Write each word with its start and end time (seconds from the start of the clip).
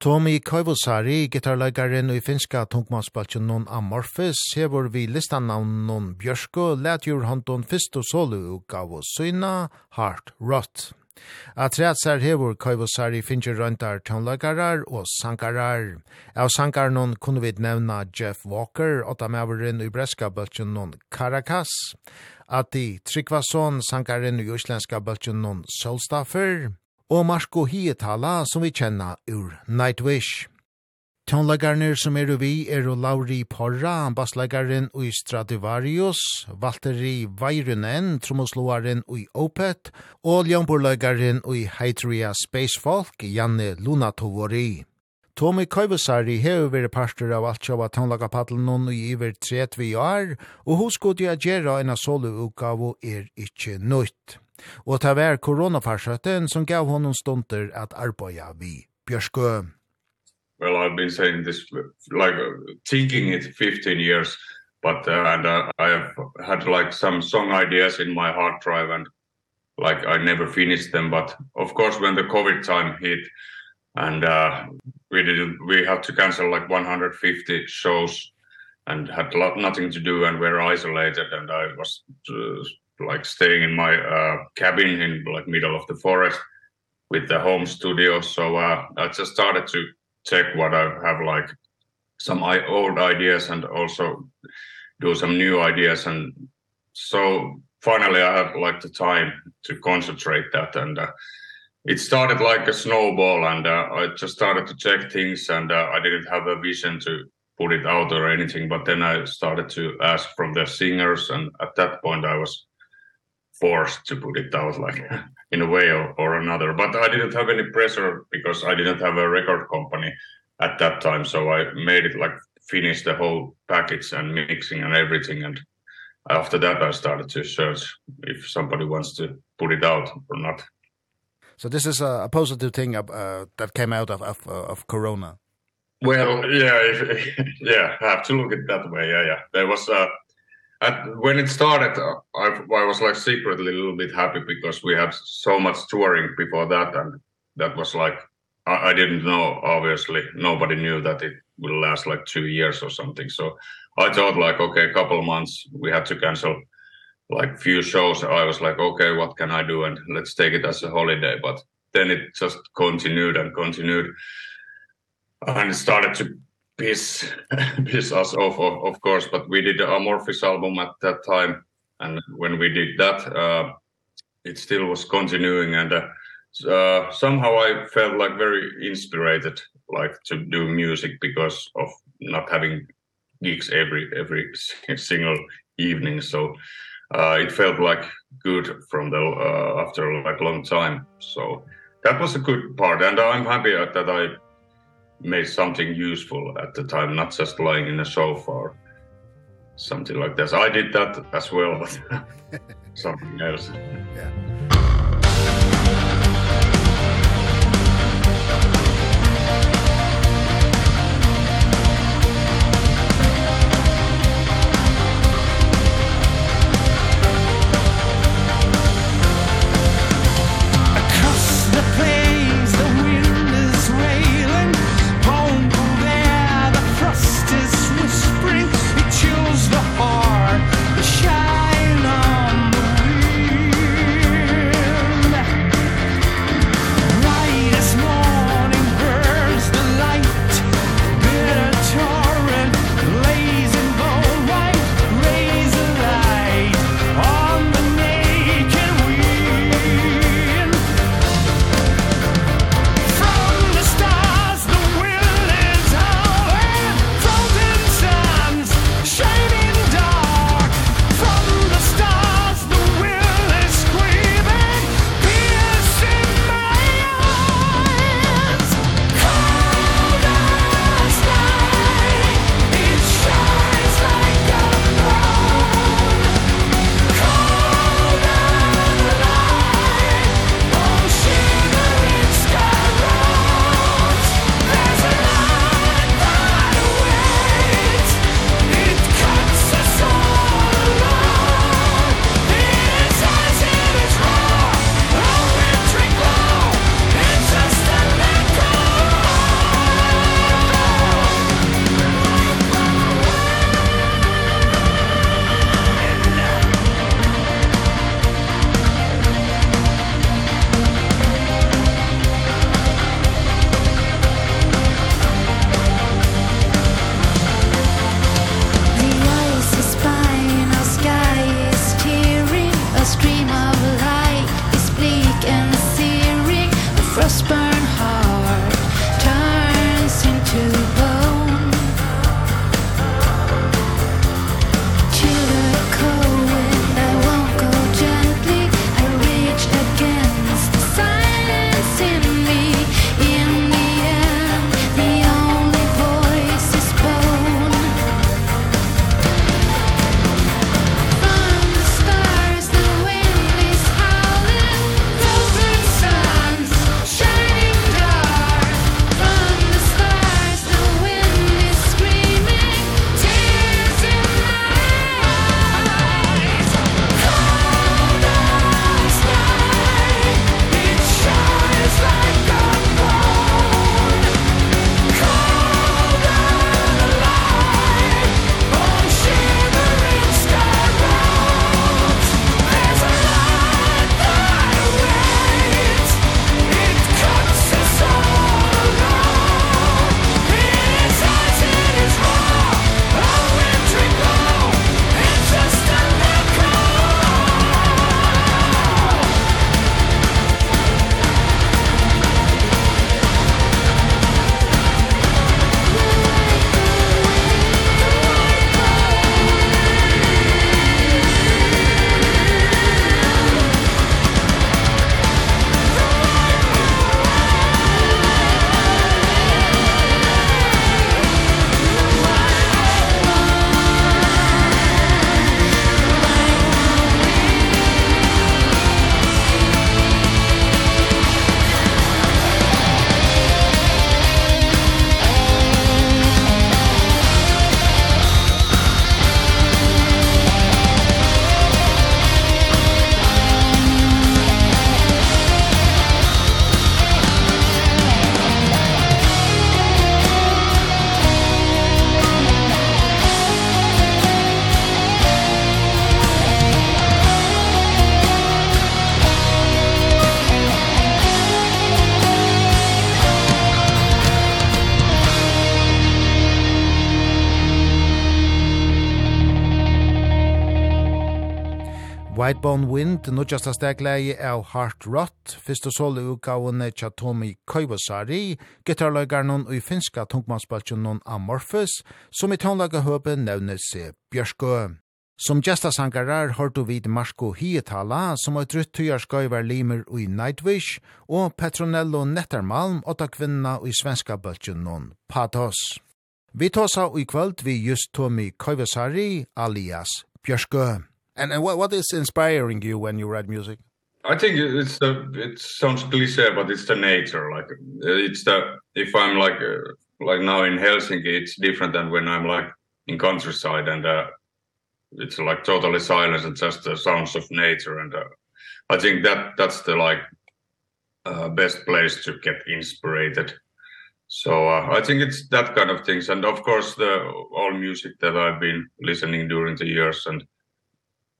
Tommy 0.00 0.38
Koivosari, 0.40 1.28
gitarleikaren 1.28 2.08
i 2.08 2.22
finska 2.24 2.62
tungmannsbaltjen 2.72 3.44
non 3.44 3.66
Amorphis, 3.68 4.38
hever 4.56 4.88
vi 4.88 5.02
listanavn 5.04 5.74
non 5.84 6.06
Bjørsko, 6.16 6.70
letjur 6.80 7.26
hanton 7.28 7.66
fyrst 7.68 7.98
og 8.00 8.06
solu 8.08 8.38
gav 8.64 8.94
og 8.96 9.04
syna, 9.04 9.68
Heart 9.98 10.32
Rot. 10.40 10.86
Atreatsar 11.52 12.24
hever 12.24 12.56
Koivosari 12.56 13.20
finner 13.20 13.60
røyntar 13.60 14.00
tonlagarar 14.00 14.86
og 14.88 15.04
sankarar. 15.18 15.98
Av 16.32 16.48
sankar 16.48 16.88
non 16.88 17.12
kunne 17.20 17.44
vi 17.44 17.52
nevna 17.58 18.06
Jeff 18.08 18.46
Walker, 18.48 19.04
åtta 19.04 19.28
mæveren 19.28 19.84
i 19.84 19.92
breska 19.92 20.32
baltjen 20.32 20.72
non 20.72 20.96
Caracas, 21.12 21.68
Ati 22.48 23.02
Tryggvason, 23.04 23.82
sankaren 23.84 24.40
i 24.40 24.48
uslenska 24.48 25.04
baltjen 25.04 25.44
non 25.44 25.66
Solstaffer, 25.68 26.70
og 27.10 27.26
Marco 27.26 27.64
Hietala 27.66 28.44
som 28.46 28.62
vi 28.62 28.70
kjenner 28.70 29.18
ur 29.26 29.56
Nightwish. 29.66 30.46
Tonlagarnir 31.30 31.96
som 31.98 32.16
er 32.16 32.30
vi 32.38 32.68
er 32.70 32.86
Lauri 32.86 33.42
Porra, 33.44 34.10
basslegaren 34.14 34.88
i 34.94 35.10
Stradivarius, 35.14 36.18
Valtteri 36.48 37.26
Vairunen, 37.26 38.18
tromosloaren 38.18 39.02
i 39.14 39.26
Opet, 39.34 39.90
og 40.24 40.46
ljomborlegaren 40.50 41.42
i 41.54 41.66
Heitria 41.78 42.32
Spacefolk, 42.34 43.22
Janne 43.22 43.74
Lunatovori. 43.78 44.84
Tommy 45.38 45.64
Koivusari 45.70 46.40
hefur 46.42 46.70
vært 46.74 46.92
partur 46.94 47.30
av 47.32 47.46
alt 47.48 47.64
sjava 47.64 47.88
tannlagapadlen 47.88 48.90
i 48.90 49.12
iver 49.12 49.32
30 49.38 49.94
år, 49.96 50.34
og 50.66 50.82
hos 50.82 50.98
god 50.98 51.22
jeg 51.22 51.42
gjerra 51.46 51.78
enn 51.80 51.94
solu 51.96 52.32
utgave 52.46 52.94
er 53.02 53.30
ikkje 53.38 53.78
nøyt. 53.78 54.38
Og 54.86 55.00
ta 55.00 55.14
vær 55.14 55.36
koronafarsøtten 55.36 56.48
som 56.48 56.66
gav 56.66 56.86
honom 56.86 57.14
stunder 57.14 57.68
at 57.74 57.94
arbeida 57.96 58.52
vi. 58.58 58.86
Bjørskø. 59.06 59.66
Well, 60.60 60.76
I've 60.76 60.94
been 60.94 61.10
saying 61.10 61.42
this, 61.44 61.64
like, 62.12 62.34
thinking 62.86 63.32
it 63.32 63.54
15 63.56 63.98
years, 63.98 64.36
but, 64.82 65.08
uh, 65.08 65.24
and 65.32 65.46
uh, 65.46 65.70
I 65.78 65.88
have 65.88 66.12
had, 66.44 66.66
like, 66.66 66.92
some 66.92 67.22
song 67.22 67.50
ideas 67.50 67.98
in 67.98 68.14
my 68.14 68.30
hard 68.30 68.60
drive, 68.60 68.90
and, 68.90 69.08
like, 69.78 70.06
I 70.06 70.18
never 70.18 70.46
finished 70.46 70.92
them, 70.92 71.10
but, 71.10 71.34
of 71.56 71.72
course, 71.72 71.98
when 71.98 72.14
the 72.14 72.24
COVID 72.24 72.62
time 72.62 72.98
hit, 73.00 73.20
and 73.96 74.22
uh, 74.22 74.66
we 75.10 75.22
did, 75.22 75.58
we 75.66 75.82
had 75.82 76.02
to 76.02 76.12
cancel, 76.12 76.50
like, 76.50 76.68
150 76.68 77.66
shows, 77.66 78.30
and 78.86 79.08
had 79.08 79.32
lot, 79.34 79.56
nothing 79.56 79.90
to 79.90 80.00
do, 80.00 80.24
and 80.26 80.38
we 80.38 80.46
were 80.46 80.60
isolated, 80.60 81.32
and 81.32 81.50
I 81.50 81.68
was 81.78 82.02
uh, 82.28 82.62
like 83.06 83.24
staying 83.24 83.62
in 83.62 83.74
my 83.74 83.96
uh 83.96 84.36
cabin 84.56 85.00
in 85.00 85.24
like 85.24 85.48
middle 85.48 85.76
of 85.76 85.86
the 85.86 85.96
forest 85.96 86.38
with 87.10 87.28
the 87.28 87.40
home 87.40 87.66
studio. 87.66 88.20
So 88.20 88.56
uh 88.56 88.86
I 88.96 89.08
just 89.08 89.32
started 89.32 89.66
to 89.68 89.86
check 90.26 90.54
what 90.56 90.74
I 90.74 90.84
have 91.06 91.20
like 91.24 91.50
some 92.20 92.44
I 92.44 92.64
old 92.66 92.98
ideas 92.98 93.48
and 93.50 93.64
also 93.64 94.28
do 95.00 95.14
some 95.14 95.38
new 95.38 95.60
ideas. 95.60 96.06
And 96.06 96.32
so 96.92 97.62
finally 97.80 98.20
I 98.20 98.36
have 98.36 98.56
like 98.56 98.80
the 98.80 98.90
time 98.90 99.32
to 99.64 99.76
concentrate 99.80 100.44
that. 100.52 100.76
And 100.76 100.98
uh, 100.98 101.10
it 101.86 101.98
started 101.98 102.40
like 102.40 102.68
a 102.68 102.74
snowball 102.74 103.46
and 103.46 103.66
uh, 103.66 103.88
I 103.90 104.08
just 104.16 104.34
started 104.34 104.66
to 104.66 104.76
check 104.76 105.10
things 105.10 105.48
and 105.48 105.72
uh, 105.72 105.88
I 105.92 106.00
didn't 106.00 106.26
have 106.26 106.46
a 106.46 106.60
vision 106.60 107.00
to 107.00 107.24
put 107.58 107.72
it 107.72 107.86
out 107.86 108.12
or 108.12 108.30
anything. 108.30 108.68
But 108.68 108.84
then 108.84 109.02
I 109.02 109.24
started 109.24 109.70
to 109.70 109.96
ask 110.02 110.28
from 110.36 110.52
the 110.52 110.66
singers. 110.66 111.30
And 111.30 111.50
at 111.60 111.74
that 111.76 112.02
point 112.02 112.26
I 112.26 112.36
was 112.36 112.66
forced 113.60 114.04
to 114.06 114.16
put 114.16 114.38
it 114.38 114.54
out 114.54 114.80
like 114.80 115.02
in 115.52 115.62
a 115.62 115.66
way 115.66 115.90
or, 115.90 116.12
or 116.18 116.38
another 116.38 116.72
but 116.72 116.94
I 116.96 117.08
didn't 117.08 117.34
have 117.34 117.48
any 117.48 117.64
pressure 117.70 118.24
because 118.30 118.64
I 118.64 118.74
didn't 118.74 119.00
have 119.00 119.16
a 119.16 119.28
record 119.28 119.68
company 119.68 120.12
at 120.60 120.78
that 120.78 121.00
time 121.00 121.24
so 121.24 121.50
I 121.50 121.72
made 121.74 122.04
it 122.06 122.18
like 122.18 122.32
finish 122.68 123.02
the 123.02 123.14
whole 123.14 123.56
package 123.68 124.12
and 124.12 124.34
mixing 124.34 124.82
and 124.82 124.94
everything 124.94 125.44
and 125.44 125.60
after 126.28 126.58
that 126.58 126.82
I 126.82 126.90
started 126.92 127.28
to 127.30 127.44
search 127.44 127.82
if 128.22 128.48
somebody 128.48 128.84
wants 128.84 129.14
to 129.16 129.38
put 129.58 129.72
it 129.72 129.84
out 129.84 130.08
or 130.30 130.36
not 130.38 130.62
So 131.56 131.68
this 131.68 131.86
is 131.86 132.00
a, 132.00 132.24
a 132.24 132.28
positive 132.28 132.72
thing 132.72 132.96
uh, 132.96 133.44
that 133.56 133.74
came 133.74 133.92
out 133.92 134.10
of 134.10 134.22
of 134.22 134.46
of 134.46 134.86
corona 134.86 135.38
Well, 136.02 136.50
yeah, 136.50 136.78
if, 136.82 137.38
yeah, 137.60 137.96
I 138.00 138.06
have 138.06 138.24
to 138.24 138.32
look 138.32 138.52
at 138.52 138.60
it 138.60 138.66
that 138.68 138.90
way. 138.90 139.10
Yeah, 139.10 139.24
yeah. 139.26 139.40
There 139.52 139.66
was 139.66 139.88
a 139.88 140.08
at 140.80 141.16
when 141.18 141.38
it 141.38 141.48
started 141.48 141.92
I 142.34 142.46
I 142.82 142.84
was 142.84 143.00
like 143.00 143.16
secretly 143.16 143.72
a 143.72 143.76
little 143.76 143.96
bit 143.96 144.14
happy 144.14 144.40
because 144.46 144.82
we 144.82 144.94
had 144.94 145.14
so 145.14 145.60
much 145.60 145.76
touring 145.88 146.34
before 146.36 146.66
that 146.66 146.94
and 146.96 147.20
that 147.56 147.76
was 147.76 147.94
like 147.94 148.18
I, 148.66 148.90
I 148.90 148.94
didn't 148.94 149.24
know 149.24 149.60
obviously. 149.62 150.22
Nobody 150.34 150.76
knew 150.76 151.02
that 151.02 151.22
it 151.22 151.34
will 151.58 151.80
last 151.80 152.06
like 152.06 152.24
2 152.24 152.46
years 152.46 152.82
or 152.82 152.90
something. 152.90 153.28
So 153.28 153.58
I 153.98 154.12
thought 154.12 154.38
like 154.38 154.60
okay 154.60 154.90
a 154.90 154.94
couple 154.94 155.18
of 155.18 155.26
months 155.26 155.68
we 155.72 155.90
had 155.90 156.06
to 156.06 156.16
cancel 156.16 156.60
like 157.28 157.58
few 157.58 157.82
shows. 157.82 158.24
I 158.24 158.44
was 158.44 158.60
like 158.60 158.78
okay 158.78 159.12
what 159.12 159.36
can 159.36 159.50
I 159.50 159.62
do? 159.62 159.84
And 159.84 159.98
let's 160.08 160.34
take 160.34 160.54
it 160.54 160.64
as 160.64 160.82
a 160.82 160.90
holiday. 160.90 161.38
But 161.42 161.60
then 161.92 162.10
it 162.10 162.34
just 162.34 162.58
continued 162.74 163.36
and 163.36 163.54
continued. 163.54 164.14
And 165.46 165.70
it 165.70 165.74
started 165.74 166.14
to 166.14 166.38
piss 166.80 167.30
piss 167.84 168.10
us 168.10 168.34
off 168.34 168.58
of, 168.58 168.84
of 168.84 169.00
course 169.02 169.28
but 169.30 169.48
we 169.48 169.60
did 169.60 169.80
a 169.80 169.94
amorphous 169.96 170.42
album 170.42 170.78
at 170.78 170.92
that 171.02 171.24
time 171.24 171.62
and 172.00 172.20
when 172.36 172.58
we 172.58 172.68
did 172.68 172.98
that 172.98 173.20
uh 173.36 173.72
it 174.44 174.58
still 174.58 174.86
was 174.86 175.04
continuing 175.04 175.74
and 175.74 175.92
uh, 175.92 176.08
uh 176.68 177.10
somehow 177.12 177.52
i 177.58 177.86
felt 177.92 178.16
like 178.16 178.36
very 178.38 178.64
inspired 178.88 179.60
like 179.90 180.14
to 180.24 180.36
do 180.46 180.68
music 180.68 181.12
because 181.20 181.70
of 181.76 181.88
not 182.20 182.50
having 182.50 182.86
gigs 183.42 183.70
every 183.70 184.10
every 184.16 184.50
single 184.96 185.38
evening 185.78 186.20
so 186.20 186.54
uh 187.14 187.36
it 187.38 187.52
felt 187.52 187.78
like 187.78 188.04
good 188.42 188.66
from 188.90 189.10
the 189.10 189.18
uh, 189.18 189.84
after 189.84 190.22
like 190.22 190.40
long 190.40 190.62
time 190.62 191.06
so 191.18 191.62
that 192.04 192.18
was 192.18 192.34
a 192.34 192.38
good 192.38 192.74
part 192.76 193.02
and 193.02 193.20
i'm 193.20 193.44
happy 193.44 193.72
that 193.72 194.08
i 194.08 194.28
made 195.20 195.46
something 195.46 195.94
useful 195.94 196.56
at 196.58 196.74
the 196.74 196.84
time 196.84 197.14
not 197.14 197.30
just 197.30 197.60
lying 197.60 197.86
in 197.86 198.00
a 198.00 198.04
sofa 198.04 198.50
or 198.50 198.76
something 199.76 200.16
like 200.16 200.36
this. 200.36 200.52
I 200.52 200.68
did 200.68 200.92
that 200.92 201.24
as 201.32 201.50
well. 201.52 201.86
Something 202.94 203.40
else. 203.40 203.70
Yeah. 204.14 204.49
on 472.70 472.84
Wind, 472.86 473.26
nødgjasta 473.34 473.72
stegleie 473.74 474.36
av 474.46 474.60
Heart 474.70 475.06
Rot, 475.06 475.54
fyrst 475.64 475.88
og 475.90 475.94
solo 475.96 476.22
utgavene 476.34 476.90
tja 476.94 477.08
Tomi 477.18 477.56
Koivosari, 477.66 478.58
gitarløygarnon 478.86 479.64
og 479.66 479.74
i 479.74 479.80
finska 479.82 480.22
tungmannsbaltjonon 480.30 481.18
Amorphis, 481.26 481.96
som 482.30 482.54
i 482.54 482.60
tånlaga 482.60 483.02
høpe 483.06 483.34
nevnes 483.34 483.88
Bjørskø. 484.30 484.94
Som 485.40 485.64
gestasangarar 485.66 486.54
har 486.60 486.70
du 486.70 486.84
vid 486.86 487.08
Marsko 487.08 487.50
Hietala, 487.58 488.36
som 488.38 488.60
har 488.60 488.70
drutt 488.70 488.92
tøyarskøyver 488.94 489.66
limer 489.66 490.04
i 490.14 490.28
Nightwish, 490.30 491.00
og 491.26 491.56
Petronello 491.58 492.22
Nettermalm, 492.24 493.02
åtta 493.06 493.26
kvinna 493.26 493.80
i 493.82 493.90
svenska 493.90 494.38
baltjonon 494.38 495.14
Patos. 495.28 495.98
Vi 496.52 496.70
tåsa 496.70 497.10
i 497.18 497.26
kvöld 497.26 497.64
vi 497.64 497.80
just 497.82 498.12
Tomi 498.12 498.50
Koivosari, 498.50 499.46
alias 499.56 500.22
Bjørskø. 500.46 501.09
And, 501.40 501.54
and 501.54 501.62
what, 501.62 501.78
what 501.78 501.92
is 501.94 502.12
inspiring 502.12 502.82
you 502.82 502.98
when 502.98 503.18
you 503.18 503.26
write 503.26 503.48
music? 503.48 503.78
I 504.24 504.36
think 504.36 504.58
it's 504.58 504.98
the 504.98 505.30
it 505.34 505.58
sounds 505.58 506.02
cliche 506.02 506.50
but 506.54 506.70
it's 506.70 506.84
the 506.84 506.94
nature 506.94 507.50
like 507.50 507.68
it's 508.02 508.44
the 508.44 508.76
if 508.94 509.14
I'm 509.14 509.38
like 509.38 509.58
uh, 509.62 509.78
like 510.20 510.42
now 510.42 510.64
in 510.64 510.76
Helsinki 510.76 511.40
it's 511.40 511.58
different 511.58 511.94
than 511.94 512.10
when 512.10 512.28
I'm 512.28 512.46
like 512.46 512.66
in 513.06 513.18
countryside 513.18 513.88
and 513.88 514.04
uh, 514.04 514.26
it's 515.12 515.38
like 515.38 515.64
totally 515.64 516.00
silence 516.00 516.44
and 516.44 516.54
just 516.54 516.84
the 516.84 516.98
sounds 516.98 517.34
of 517.34 517.50
nature 517.50 518.00
and 518.00 518.14
uh, 518.14 518.24
I 518.90 518.98
think 518.98 519.24
that 519.24 519.56
that's 519.56 519.80
the 519.80 519.96
like 519.96 520.20
uh, 521.24 521.48
best 521.48 521.86
place 521.86 522.22
to 522.24 522.38
get 522.40 522.56
inspired. 522.66 523.54
So 524.28 524.68
uh, 524.68 524.88
I 524.90 525.00
think 525.00 525.22
it's 525.22 525.48
that 525.48 525.74
kind 525.74 525.88
of 525.88 526.04
things 526.04 526.28
and 526.28 526.44
of 526.44 526.62
course 526.62 526.94
the 526.94 527.24
all 527.56 527.72
music 527.72 528.18
that 528.20 528.36
I've 528.36 528.60
been 528.60 528.86
listening 529.00 529.48
during 529.48 529.76
the 529.76 529.86
years 529.86 530.26
and 530.26 530.44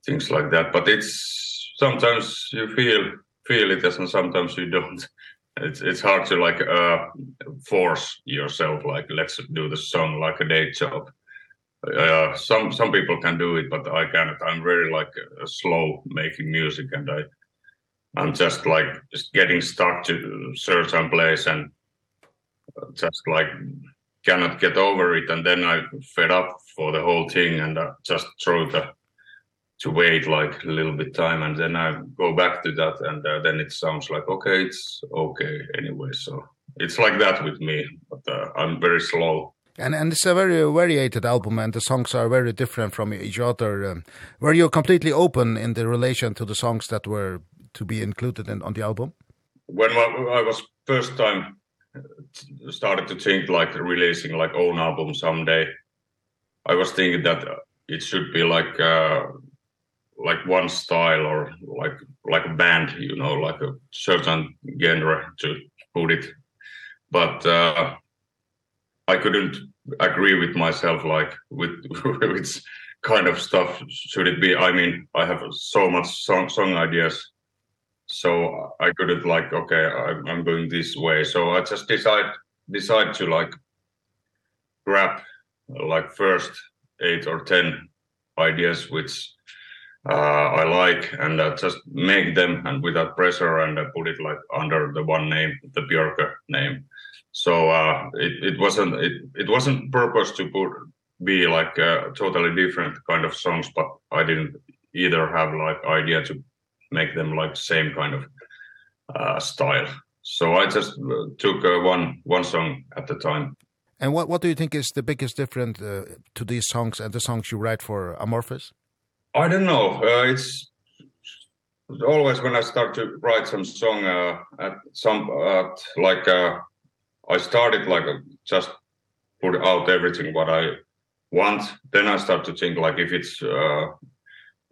things 0.07 0.31
like 0.31 0.51
that 0.51 0.73
but 0.73 0.89
it's 0.89 1.73
sometimes 1.81 2.49
you 2.53 2.75
feel 2.77 3.13
feel 3.51 3.71
it 3.71 3.85
and 3.85 4.09
sometimes 4.09 4.57
you 4.57 4.67
don't. 4.71 5.09
It's 5.57 5.81
it's 5.81 6.01
hard 6.01 6.25
to 6.27 6.37
like 6.37 6.61
uh 6.61 6.99
force 7.67 8.07
yourself 8.25 8.85
like 8.85 9.07
let's 9.11 9.37
do 9.59 9.69
the 9.69 9.77
song 9.77 10.21
like 10.21 10.39
a 10.41 10.49
day 10.55 10.71
job. 10.71 11.11
Uh 12.03 12.37
some 12.37 12.73
some 12.73 12.93
people 12.93 13.21
can 13.25 13.37
do 13.39 13.57
it 13.57 13.69
but 13.75 13.85
I 14.01 14.03
can't. 14.13 14.41
I'm 14.49 14.63
very 14.63 14.89
like 14.99 15.13
uh, 15.43 15.47
slow 15.47 16.03
making 16.07 16.51
music 16.51 16.87
and 16.93 17.11
I 17.11 17.21
I'm 18.17 18.33
just 18.35 18.67
like 18.67 18.91
just 19.13 19.33
getting 19.33 19.61
stuck 19.61 20.05
to 20.05 20.53
certain 20.55 21.11
place 21.11 21.47
and 21.47 21.71
just 22.95 23.23
like 23.27 23.51
cannot 24.25 24.61
get 24.61 24.77
over 24.77 25.17
it. 25.17 25.31
And 25.31 25.45
then 25.45 25.65
I 25.65 25.83
fed 26.15 26.31
up 26.31 26.59
for 26.77 26.93
the 26.93 27.03
whole 27.03 27.29
thing 27.29 27.61
and 27.61 27.79
I 27.79 27.87
just 28.05 28.27
throw 28.43 28.71
the 28.71 28.83
to 29.81 29.91
wait 29.91 30.27
like 30.27 30.63
a 30.65 30.69
little 30.69 30.97
bit 30.97 31.15
time 31.15 31.43
and 31.43 31.57
then 31.57 31.75
I 31.75 32.01
go 32.17 32.35
back 32.35 32.63
to 32.65 32.73
that 32.73 33.01
and 33.01 33.27
uh, 33.27 33.41
then 33.41 33.61
it 33.61 33.73
sounds 33.73 34.11
like 34.11 34.29
okay 34.29 34.65
it's 34.65 35.01
okay 35.17 35.61
anyway 35.79 36.11
so 36.13 36.45
it's 36.77 36.99
like 36.99 37.19
that 37.19 37.43
with 37.43 37.61
me 37.61 37.87
but 38.11 38.21
uh, 38.29 38.51
I'm 38.57 38.81
very 38.81 39.01
slow 39.01 39.55
And 39.79 39.95
and 39.95 40.13
it's 40.13 40.27
a 40.27 40.35
very 40.35 40.63
variated 40.73 41.25
album 41.25 41.59
and 41.59 41.73
the 41.73 41.81
songs 41.81 42.15
are 42.15 42.29
very 42.29 42.53
different 42.53 42.95
from 42.95 43.15
each 43.15 43.41
other. 43.41 43.91
Um, 43.91 44.05
were 44.39 44.53
you 44.53 44.69
completely 44.69 45.13
open 45.13 45.57
in 45.57 45.75
the 45.75 45.87
relation 45.87 46.35
to 46.35 46.45
the 46.45 46.55
songs 46.55 46.87
that 46.89 47.07
were 47.07 47.41
to 47.73 47.85
be 47.85 48.03
included 48.03 48.49
in 48.49 48.63
on 48.63 48.75
the 48.75 48.83
album? 48.83 49.13
When 49.67 49.91
I 49.91 50.43
was 50.43 50.63
first 50.87 51.17
time 51.17 51.57
started 52.69 53.09
to 53.09 53.15
think 53.15 53.49
like 53.49 53.75
releasing 53.75 54.37
like 54.37 54.55
own 54.55 54.79
album 54.79 55.15
someday, 55.15 55.67
I 56.67 56.75
was 56.75 56.93
thinking 56.93 57.23
that 57.23 57.45
it 57.89 58.03
should 58.03 58.33
be 58.33 58.43
like 58.43 58.79
uh, 58.81 59.27
like 60.25 60.47
one 60.47 60.69
style 60.69 61.27
or 61.27 61.53
like 61.63 61.97
like 62.31 62.45
a 62.47 62.55
band 62.55 62.93
you 62.99 63.17
know 63.17 63.35
like 63.35 63.61
a 63.61 63.73
certain 63.93 64.55
genre 64.81 65.33
to 65.39 65.57
put 65.95 66.11
it. 66.11 66.27
But 67.11 67.45
uh 67.47 67.97
I 69.09 69.17
couldn't 69.17 69.57
agree 69.99 70.39
with 70.39 70.55
myself 70.57 71.05
like 71.05 71.35
with 71.51 71.75
with 72.05 72.63
kind 73.03 73.27
of 73.27 73.41
stuff 73.41 73.83
should 73.89 74.29
it 74.29 74.41
be. 74.41 74.55
I 74.55 74.73
mean 74.73 75.09
I 75.15 75.25
have 75.27 75.43
so 75.53 75.91
much 75.91 76.09
song 76.25 76.49
song 76.49 76.75
ideas. 76.75 77.33
So 78.07 78.73
I 78.81 78.93
couldn't 78.97 79.25
like 79.25 79.53
okay 79.53 79.85
I'm 79.87 80.27
I'm 80.29 80.45
going 80.45 80.69
this 80.69 80.97
way. 80.97 81.25
So 81.25 81.51
I 81.51 81.63
just 81.63 81.89
decide 81.89 82.33
decide 82.71 83.15
to 83.15 83.27
like 83.27 83.53
grab 84.87 85.21
like 85.69 86.13
first 86.13 86.53
8 87.01 87.27
or 87.27 87.41
10 87.45 87.89
ideas 88.39 88.91
which 88.91 89.33
uh, 90.09 90.13
I 90.13 90.65
like 90.65 91.13
and 91.19 91.41
uh, 91.41 91.57
just 91.57 91.79
make 91.87 92.35
them 92.35 92.67
and 92.67 92.83
without 92.83 93.17
pressure 93.17 93.59
and 93.59 93.79
uh, 93.79 93.85
put 93.95 94.09
it 94.09 94.21
like 94.21 94.39
under 94.55 94.93
the 94.95 95.03
one 95.05 95.29
name 95.29 95.59
the 95.75 95.83
Björk 95.83 96.17
name. 96.49 96.85
So 97.33 97.71
uh, 97.71 98.09
it 98.15 98.55
it 98.55 98.59
wasn't 98.59 98.95
it, 98.95 99.13
it 99.35 99.49
wasn't 99.49 99.93
purpose 99.93 100.31
to 100.33 100.49
put 100.49 100.73
be 101.23 101.47
like 101.47 101.77
a 101.77 102.13
totally 102.17 102.55
different 102.55 102.97
kind 103.09 103.27
of 103.27 103.37
songs 103.37 103.69
but 103.77 103.87
I 104.11 104.25
didn't 104.25 104.57
either 104.95 105.27
have 105.29 105.53
like 105.53 105.85
idea 105.85 106.25
to 106.25 106.43
make 106.91 107.15
them 107.15 107.37
like 107.37 107.55
same 107.57 107.93
kind 107.95 108.15
of 108.15 108.25
uh 109.15 109.39
style. 109.39 109.87
So 110.23 110.55
I 110.55 110.67
just 110.67 110.93
uh, 110.99 111.27
took 111.39 111.63
uh, 111.63 111.81
one 111.81 112.23
one 112.25 112.45
song 112.45 112.85
at 112.97 113.07
the 113.07 113.17
time. 113.17 113.55
And 113.99 114.15
what 114.15 114.31
what 114.31 114.41
do 114.41 114.49
you 114.49 114.55
think 114.55 114.75
is 114.75 114.89
the 114.95 115.03
biggest 115.03 115.37
difference 115.37 115.83
uh, 115.83 116.05
to 116.37 116.45
these 116.45 116.67
songs 116.69 117.01
and 117.01 117.13
the 117.13 117.21
songs 117.21 117.53
you 117.53 117.59
write 117.59 117.83
for 117.83 118.15
Amorphous? 118.15 118.73
I 119.35 119.47
don't 119.47 119.65
know. 119.65 120.03
Uh, 120.03 120.25
it's 120.25 120.71
always 122.07 122.41
when 122.41 122.57
I 122.57 122.63
start 122.63 122.95
to 122.95 123.17
write 123.21 123.47
some 123.47 123.65
song 123.65 124.05
uh, 124.05 124.39
at 124.59 124.79
some 124.93 125.31
uh, 125.31 125.71
like 125.97 126.27
uh, 126.27 126.59
I 127.29 127.39
started 127.39 127.87
like 127.87 128.05
uh, 128.05 128.19
just 128.45 128.71
put 129.41 129.57
out 129.57 129.89
everything 129.89 130.35
what 130.35 130.51
I 130.51 130.73
want. 131.31 131.63
Then 131.93 132.09
I 132.09 132.17
start 132.17 132.45
to 132.47 132.55
think 132.55 132.77
like 132.77 132.99
if 132.99 133.13
it's 133.13 133.41
uh, 133.41 133.87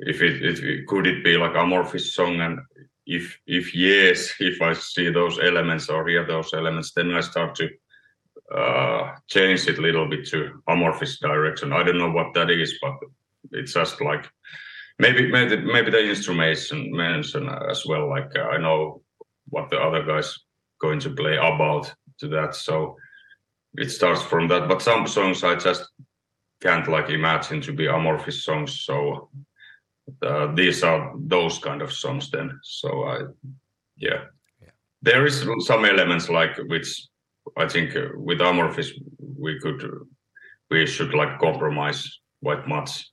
if 0.00 0.22
it, 0.22 0.42
it 0.42 0.86
could 0.88 1.06
it 1.06 1.22
be 1.22 1.36
like 1.36 1.54
amorphous 1.54 2.14
song? 2.14 2.40
And 2.40 2.58
if 3.06 3.38
if 3.46 3.74
yes 3.76 4.34
if 4.40 4.60
I 4.60 4.72
see 4.72 5.08
those 5.10 5.38
elements 5.38 5.88
or 5.88 6.06
hear 6.08 6.26
those 6.26 6.52
elements 6.52 6.92
then 6.94 7.14
I 7.14 7.20
start 7.20 7.54
to 7.56 7.68
uh 8.54 9.14
change 9.28 9.68
it 9.68 9.78
a 9.78 9.82
little 9.82 10.08
bit 10.08 10.26
to 10.28 10.62
amorphous 10.66 11.20
direction. 11.20 11.72
I 11.72 11.84
don't 11.84 11.98
know 11.98 12.10
what 12.10 12.34
that 12.34 12.50
is 12.50 12.78
but 12.82 12.94
it's 13.52 13.72
just 13.72 14.00
like 14.00 14.28
maybe 14.98 15.30
maybe 15.30 15.56
maybe 15.56 15.90
the 15.90 16.08
instrumentation 16.08 16.90
mention 16.92 17.48
as 17.70 17.84
well 17.86 18.08
like 18.08 18.30
uh, 18.36 18.42
I 18.42 18.58
know 18.58 19.02
what 19.48 19.70
the 19.70 19.78
other 19.78 20.04
guys 20.04 20.38
going 20.80 21.00
to 21.00 21.10
play 21.10 21.36
about 21.36 21.92
to 22.20 22.28
that 22.28 22.54
so 22.54 22.96
it 23.74 23.90
starts 23.90 24.22
from 24.22 24.48
that. 24.48 24.68
But 24.68 24.82
some 24.82 25.06
songs 25.06 25.44
I 25.44 25.54
just 25.56 25.88
can't 26.60 26.88
like 26.88 27.10
imagine 27.10 27.60
to 27.62 27.72
be 27.72 27.86
amorphous 27.86 28.44
songs 28.44 28.84
so 28.84 29.30
uh, 30.22 30.52
these 30.54 30.82
are 30.82 31.12
those 31.16 31.58
kind 31.58 31.82
of 31.82 31.92
songs 31.92 32.30
then. 32.30 32.58
So 32.62 33.04
I 33.04 33.18
yeah, 33.96 34.24
yeah. 34.60 34.70
there 35.02 35.26
is 35.26 35.46
some 35.60 35.84
elements 35.84 36.28
like 36.28 36.56
which 36.66 37.08
I 37.56 37.68
think 37.68 37.94
uh, 37.94 38.08
with 38.14 38.40
amorphous 38.40 38.92
we 39.18 39.58
could 39.60 39.84
uh, 39.84 40.04
we 40.70 40.86
should 40.86 41.14
like 41.14 41.38
compromise 41.38 42.20
quite 42.42 42.66
much 42.66 43.10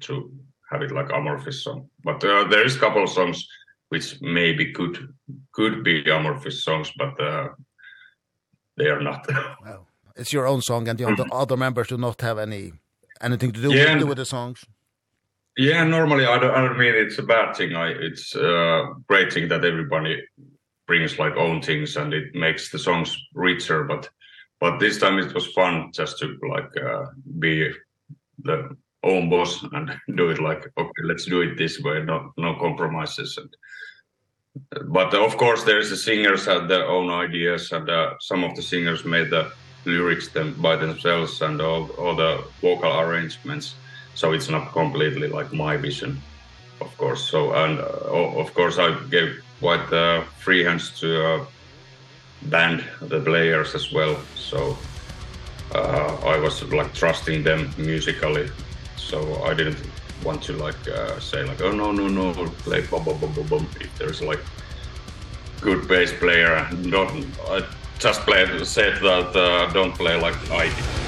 to 0.00 0.32
have 0.70 0.82
it 0.82 0.92
like 0.92 1.10
amorphous 1.12 1.62
song. 1.64 1.88
But 2.04 2.24
uh, 2.24 2.44
there 2.44 2.64
is 2.64 2.76
a 2.76 2.78
couple 2.78 3.02
of 3.02 3.10
songs 3.10 3.46
which 3.88 4.20
maybe 4.20 4.72
could 4.72 5.12
could 5.52 5.84
be 5.84 6.08
amorphous 6.10 6.64
songs, 6.64 6.90
but 6.96 7.20
uh, 7.20 7.48
they 8.76 8.86
are 8.86 9.02
not. 9.02 9.26
well, 9.64 9.86
it's 10.16 10.32
your 10.32 10.46
own 10.46 10.62
song, 10.62 10.88
and 10.88 10.98
the 10.98 11.06
other, 11.06 11.26
other 11.30 11.56
members 11.56 11.88
do 11.88 11.98
not 11.98 12.20
have 12.20 12.38
any 12.38 12.72
anything 13.20 13.52
to 13.52 13.60
do, 13.60 13.72
yeah, 13.72 13.94
with, 13.96 14.08
with 14.08 14.18
the 14.18 14.24
songs. 14.24 14.64
Yeah, 15.56 15.84
normally 15.84 16.24
I 16.24 16.38
don't, 16.38 16.54
I 16.54 16.60
don't 16.62 16.78
mean 16.78 16.94
it's 16.94 17.18
a 17.18 17.22
bad 17.22 17.54
thing. 17.54 17.76
I, 17.76 17.88
it's 17.88 18.34
uh, 18.34 18.94
great 19.06 19.32
thing 19.32 19.48
that 19.48 19.64
everybody 19.64 20.22
brings 20.86 21.18
like 21.18 21.36
own 21.36 21.60
things 21.60 21.96
and 21.96 22.12
it 22.14 22.34
makes 22.34 22.70
the 22.70 22.78
songs 22.78 23.16
richer. 23.34 23.84
But 23.84 24.08
but 24.60 24.78
this 24.78 24.98
time 24.98 25.18
it 25.18 25.34
was 25.34 25.46
fun 25.48 25.90
just 25.92 26.18
to 26.20 26.38
like 26.48 26.70
uh, 26.82 27.06
be 27.38 27.70
the 28.38 28.76
own 29.04 29.28
boss 29.28 29.64
and 29.72 29.92
do 30.16 30.30
it 30.30 30.40
like 30.40 30.70
okay 30.76 31.02
let's 31.04 31.26
do 31.26 31.42
it 31.42 31.56
this 31.56 31.80
way 31.80 32.02
no 32.02 32.32
no 32.36 32.54
compromises. 32.54 33.38
And 33.38 33.54
but 34.92 35.14
of 35.14 35.36
course 35.36 35.64
there's 35.64 35.90
the 35.90 35.96
singers 35.96 36.44
had 36.44 36.68
their 36.68 36.86
own 36.86 37.10
ideas 37.10 37.72
and 37.72 37.88
uh, 37.88 38.14
some 38.20 38.44
of 38.44 38.54
the 38.54 38.62
singers 38.62 39.04
made 39.04 39.30
the 39.30 39.50
lyrics 39.84 40.28
them 40.28 40.54
by 40.60 40.76
themselves 40.76 41.42
and 41.42 41.60
all 41.60 41.90
all 41.98 42.14
the 42.14 42.44
vocal 42.60 43.00
arrangements. 43.00 43.74
So 44.14 44.32
it's 44.32 44.48
not 44.48 44.72
completely 44.72 45.28
like 45.28 45.52
my 45.52 45.76
vision 45.76 46.20
of 46.82 46.96
course. 46.98 47.22
So 47.30 47.52
and 47.54 47.78
uh, 47.78 48.40
of 48.42 48.52
course 48.54 48.78
I 48.78 48.88
gave 49.10 49.42
quite 49.60 49.92
uh, 49.92 50.22
free 50.44 50.64
hands 50.64 50.90
to 51.00 51.08
uh, 51.24 51.44
band 52.42 52.84
the 53.00 53.20
players 53.20 53.74
as 53.74 53.92
well. 53.92 54.16
So 54.36 54.76
uh, 55.74 56.16
I 56.24 56.38
was 56.38 56.62
like 56.64 56.92
trusting 56.94 57.42
them 57.44 57.70
musically 57.78 58.48
so 59.08 59.42
I 59.44 59.54
didn't 59.54 59.78
want 60.24 60.42
to 60.44 60.52
like 60.54 60.88
uh, 60.88 61.18
say 61.20 61.44
like 61.44 61.60
oh 61.60 61.72
no 61.72 61.92
no 61.92 62.08
no 62.08 62.32
play 62.64 62.82
bum 62.86 63.04
bum 63.04 63.18
bum 63.18 63.32
bum 63.32 63.46
bum. 63.46 63.68
If 63.80 63.96
there's 63.98 64.22
like 64.22 64.40
good 65.60 65.86
bass 65.88 66.12
player 66.12 66.68
don't 66.90 67.26
I 67.48 67.64
just 67.98 68.20
play 68.22 68.42
said 68.64 69.00
that 69.02 69.36
uh, 69.36 69.72
don't 69.72 69.94
play 69.94 70.20
like 70.20 70.36
I 70.50 70.64
did. 70.66 71.01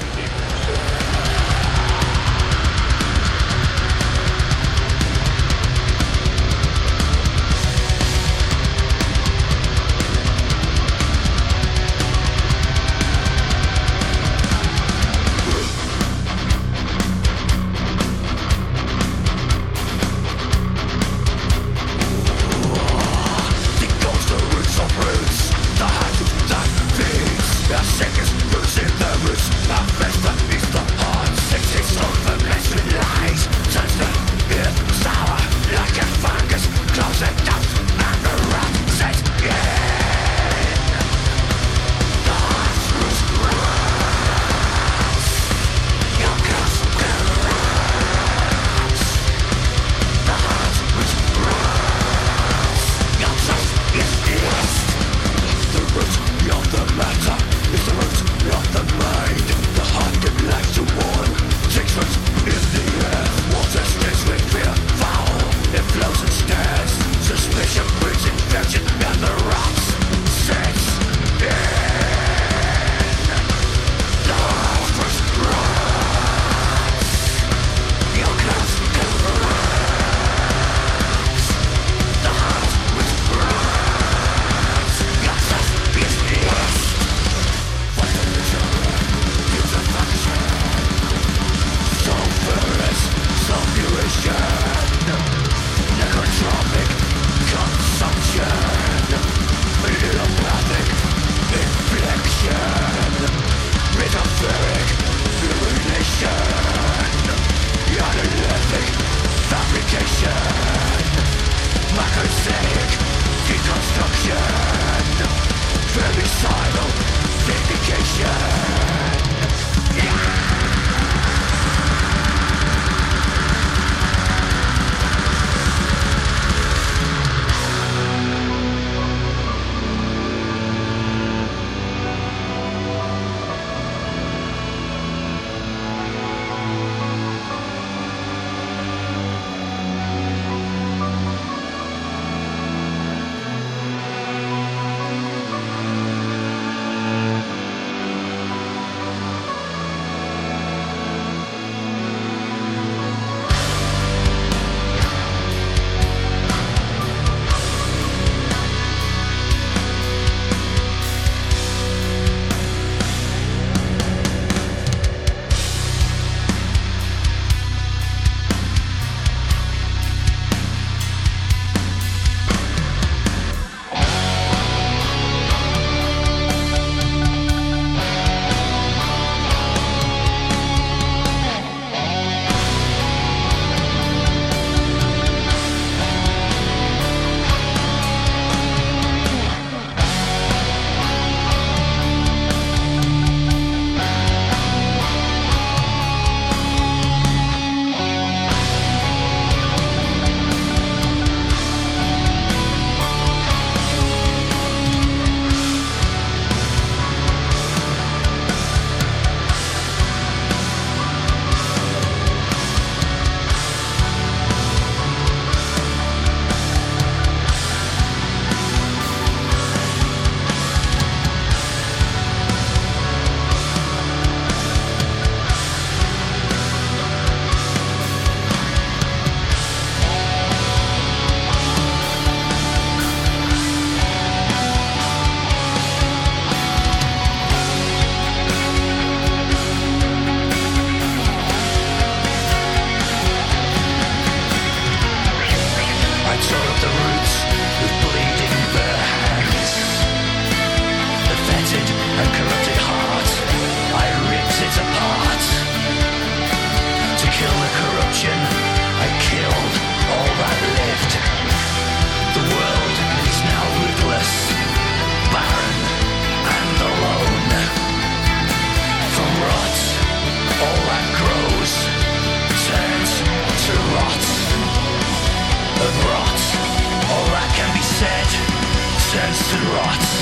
and 279.54 279.68
rots 279.74 280.12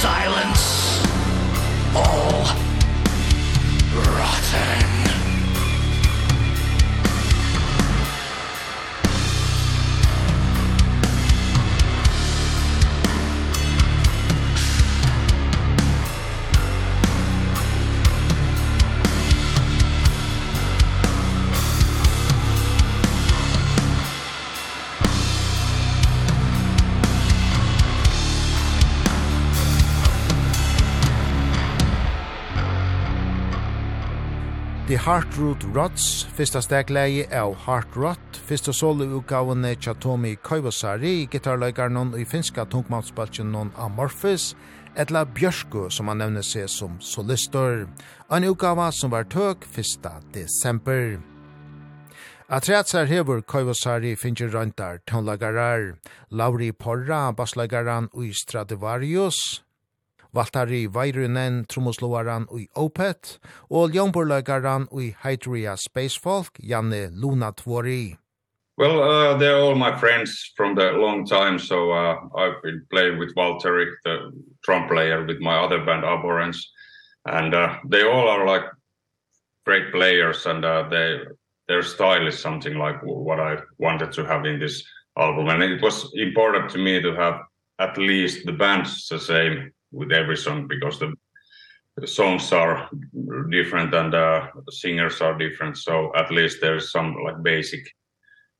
Silence. 0.00 1.04
All 1.94 2.27
Heartroot 35.08 35.64
Rots, 35.72 36.26
fyrsta 36.36 36.60
stegleie 36.60 37.22
av 37.32 37.54
Heart 37.64 37.94
Rot, 37.96 38.38
fyrsta 38.44 38.74
solo 38.76 39.06
utgavene 39.16 39.70
Chatomi 39.80 40.34
Koivosari, 40.44 41.22
gitarløygarnon 41.32 42.10
i 42.20 42.26
finska 42.28 42.66
tungmannsbaltjen 42.68 43.48
non 43.48 43.70
Amorphis, 43.80 44.50
etla 45.00 45.22
Bjørsku 45.24 45.86
som 45.88 46.10
han 46.12 46.20
nevner 46.20 46.44
seg 46.44 46.68
som 46.68 46.98
solistor, 47.00 47.86
En 48.28 48.44
utgava 48.44 48.90
som 48.92 49.08
var 49.08 49.24
tøk 49.24 49.64
fyrsta 49.64 50.18
desember. 50.34 51.16
Atreatsar 52.52 53.08
hevur 53.08 53.40
Koivosari 53.40 54.12
finnir 54.14 54.52
røntar 54.52 55.00
tónlagarar, 55.08 55.96
Lauri 56.28 56.72
Porra, 56.72 57.32
basslagaran 57.32 58.10
og 58.12 58.28
Stradivarius, 58.36 59.62
Valtari 60.34 60.86
Vairunen, 60.86 61.64
Tromosloaran 61.66 62.46
i 62.58 62.66
Opet, 62.76 63.38
og 63.70 63.90
Ljomborløkaren 63.94 64.88
i 65.00 65.12
Hydria 65.24 65.76
Spacefolk, 65.76 66.60
Janne 66.62 67.08
Luna 67.12 67.52
Tvori. 67.52 68.16
Well, 68.78 69.02
uh, 69.02 69.36
they're 69.38 69.58
all 69.58 69.74
my 69.74 69.98
friends 69.98 70.52
from 70.56 70.76
the 70.76 70.92
long 70.92 71.26
time, 71.26 71.58
so 71.58 71.90
uh, 71.90 72.14
I've 72.36 72.62
been 72.62 72.86
playing 72.90 73.18
with 73.18 73.34
Valtteri, 73.34 73.86
the 74.04 74.30
drum 74.62 74.86
player, 74.86 75.24
with 75.26 75.40
my 75.40 75.58
other 75.58 75.84
band, 75.84 76.04
Abhorrence, 76.04 76.70
and 77.26 77.54
uh, 77.54 77.74
they 77.88 78.02
all 78.02 78.28
are 78.28 78.46
like 78.46 78.62
great 79.66 79.90
players, 79.92 80.46
and 80.46 80.64
uh, 80.64 80.88
they, 80.88 81.20
their 81.66 81.82
style 81.82 82.26
is 82.28 82.38
something 82.38 82.78
like 82.78 83.02
what 83.02 83.40
I 83.40 83.58
wanted 83.78 84.12
to 84.12 84.24
have 84.24 84.46
in 84.46 84.60
this 84.60 84.84
album. 85.18 85.48
And 85.48 85.62
it 85.62 85.82
was 85.82 86.10
important 86.14 86.70
to 86.70 86.78
me 86.78 87.02
to 87.02 87.12
have 87.16 87.40
at 87.80 87.98
least 87.98 88.46
the 88.46 88.52
bands 88.52 89.08
the 89.08 89.18
same 89.18 89.72
with 89.92 90.12
every 90.12 90.36
song 90.36 90.68
because 90.68 90.98
the, 90.98 91.14
the 91.96 92.06
songs 92.06 92.52
are 92.52 92.88
different 93.50 93.94
and 93.94 94.14
uh, 94.14 94.46
the 94.66 94.72
singers 94.72 95.20
are 95.20 95.36
different. 95.36 95.76
So 95.76 96.12
at 96.14 96.30
least 96.30 96.58
there's 96.60 96.92
some 96.92 97.16
like 97.24 97.42
basic 97.42 97.86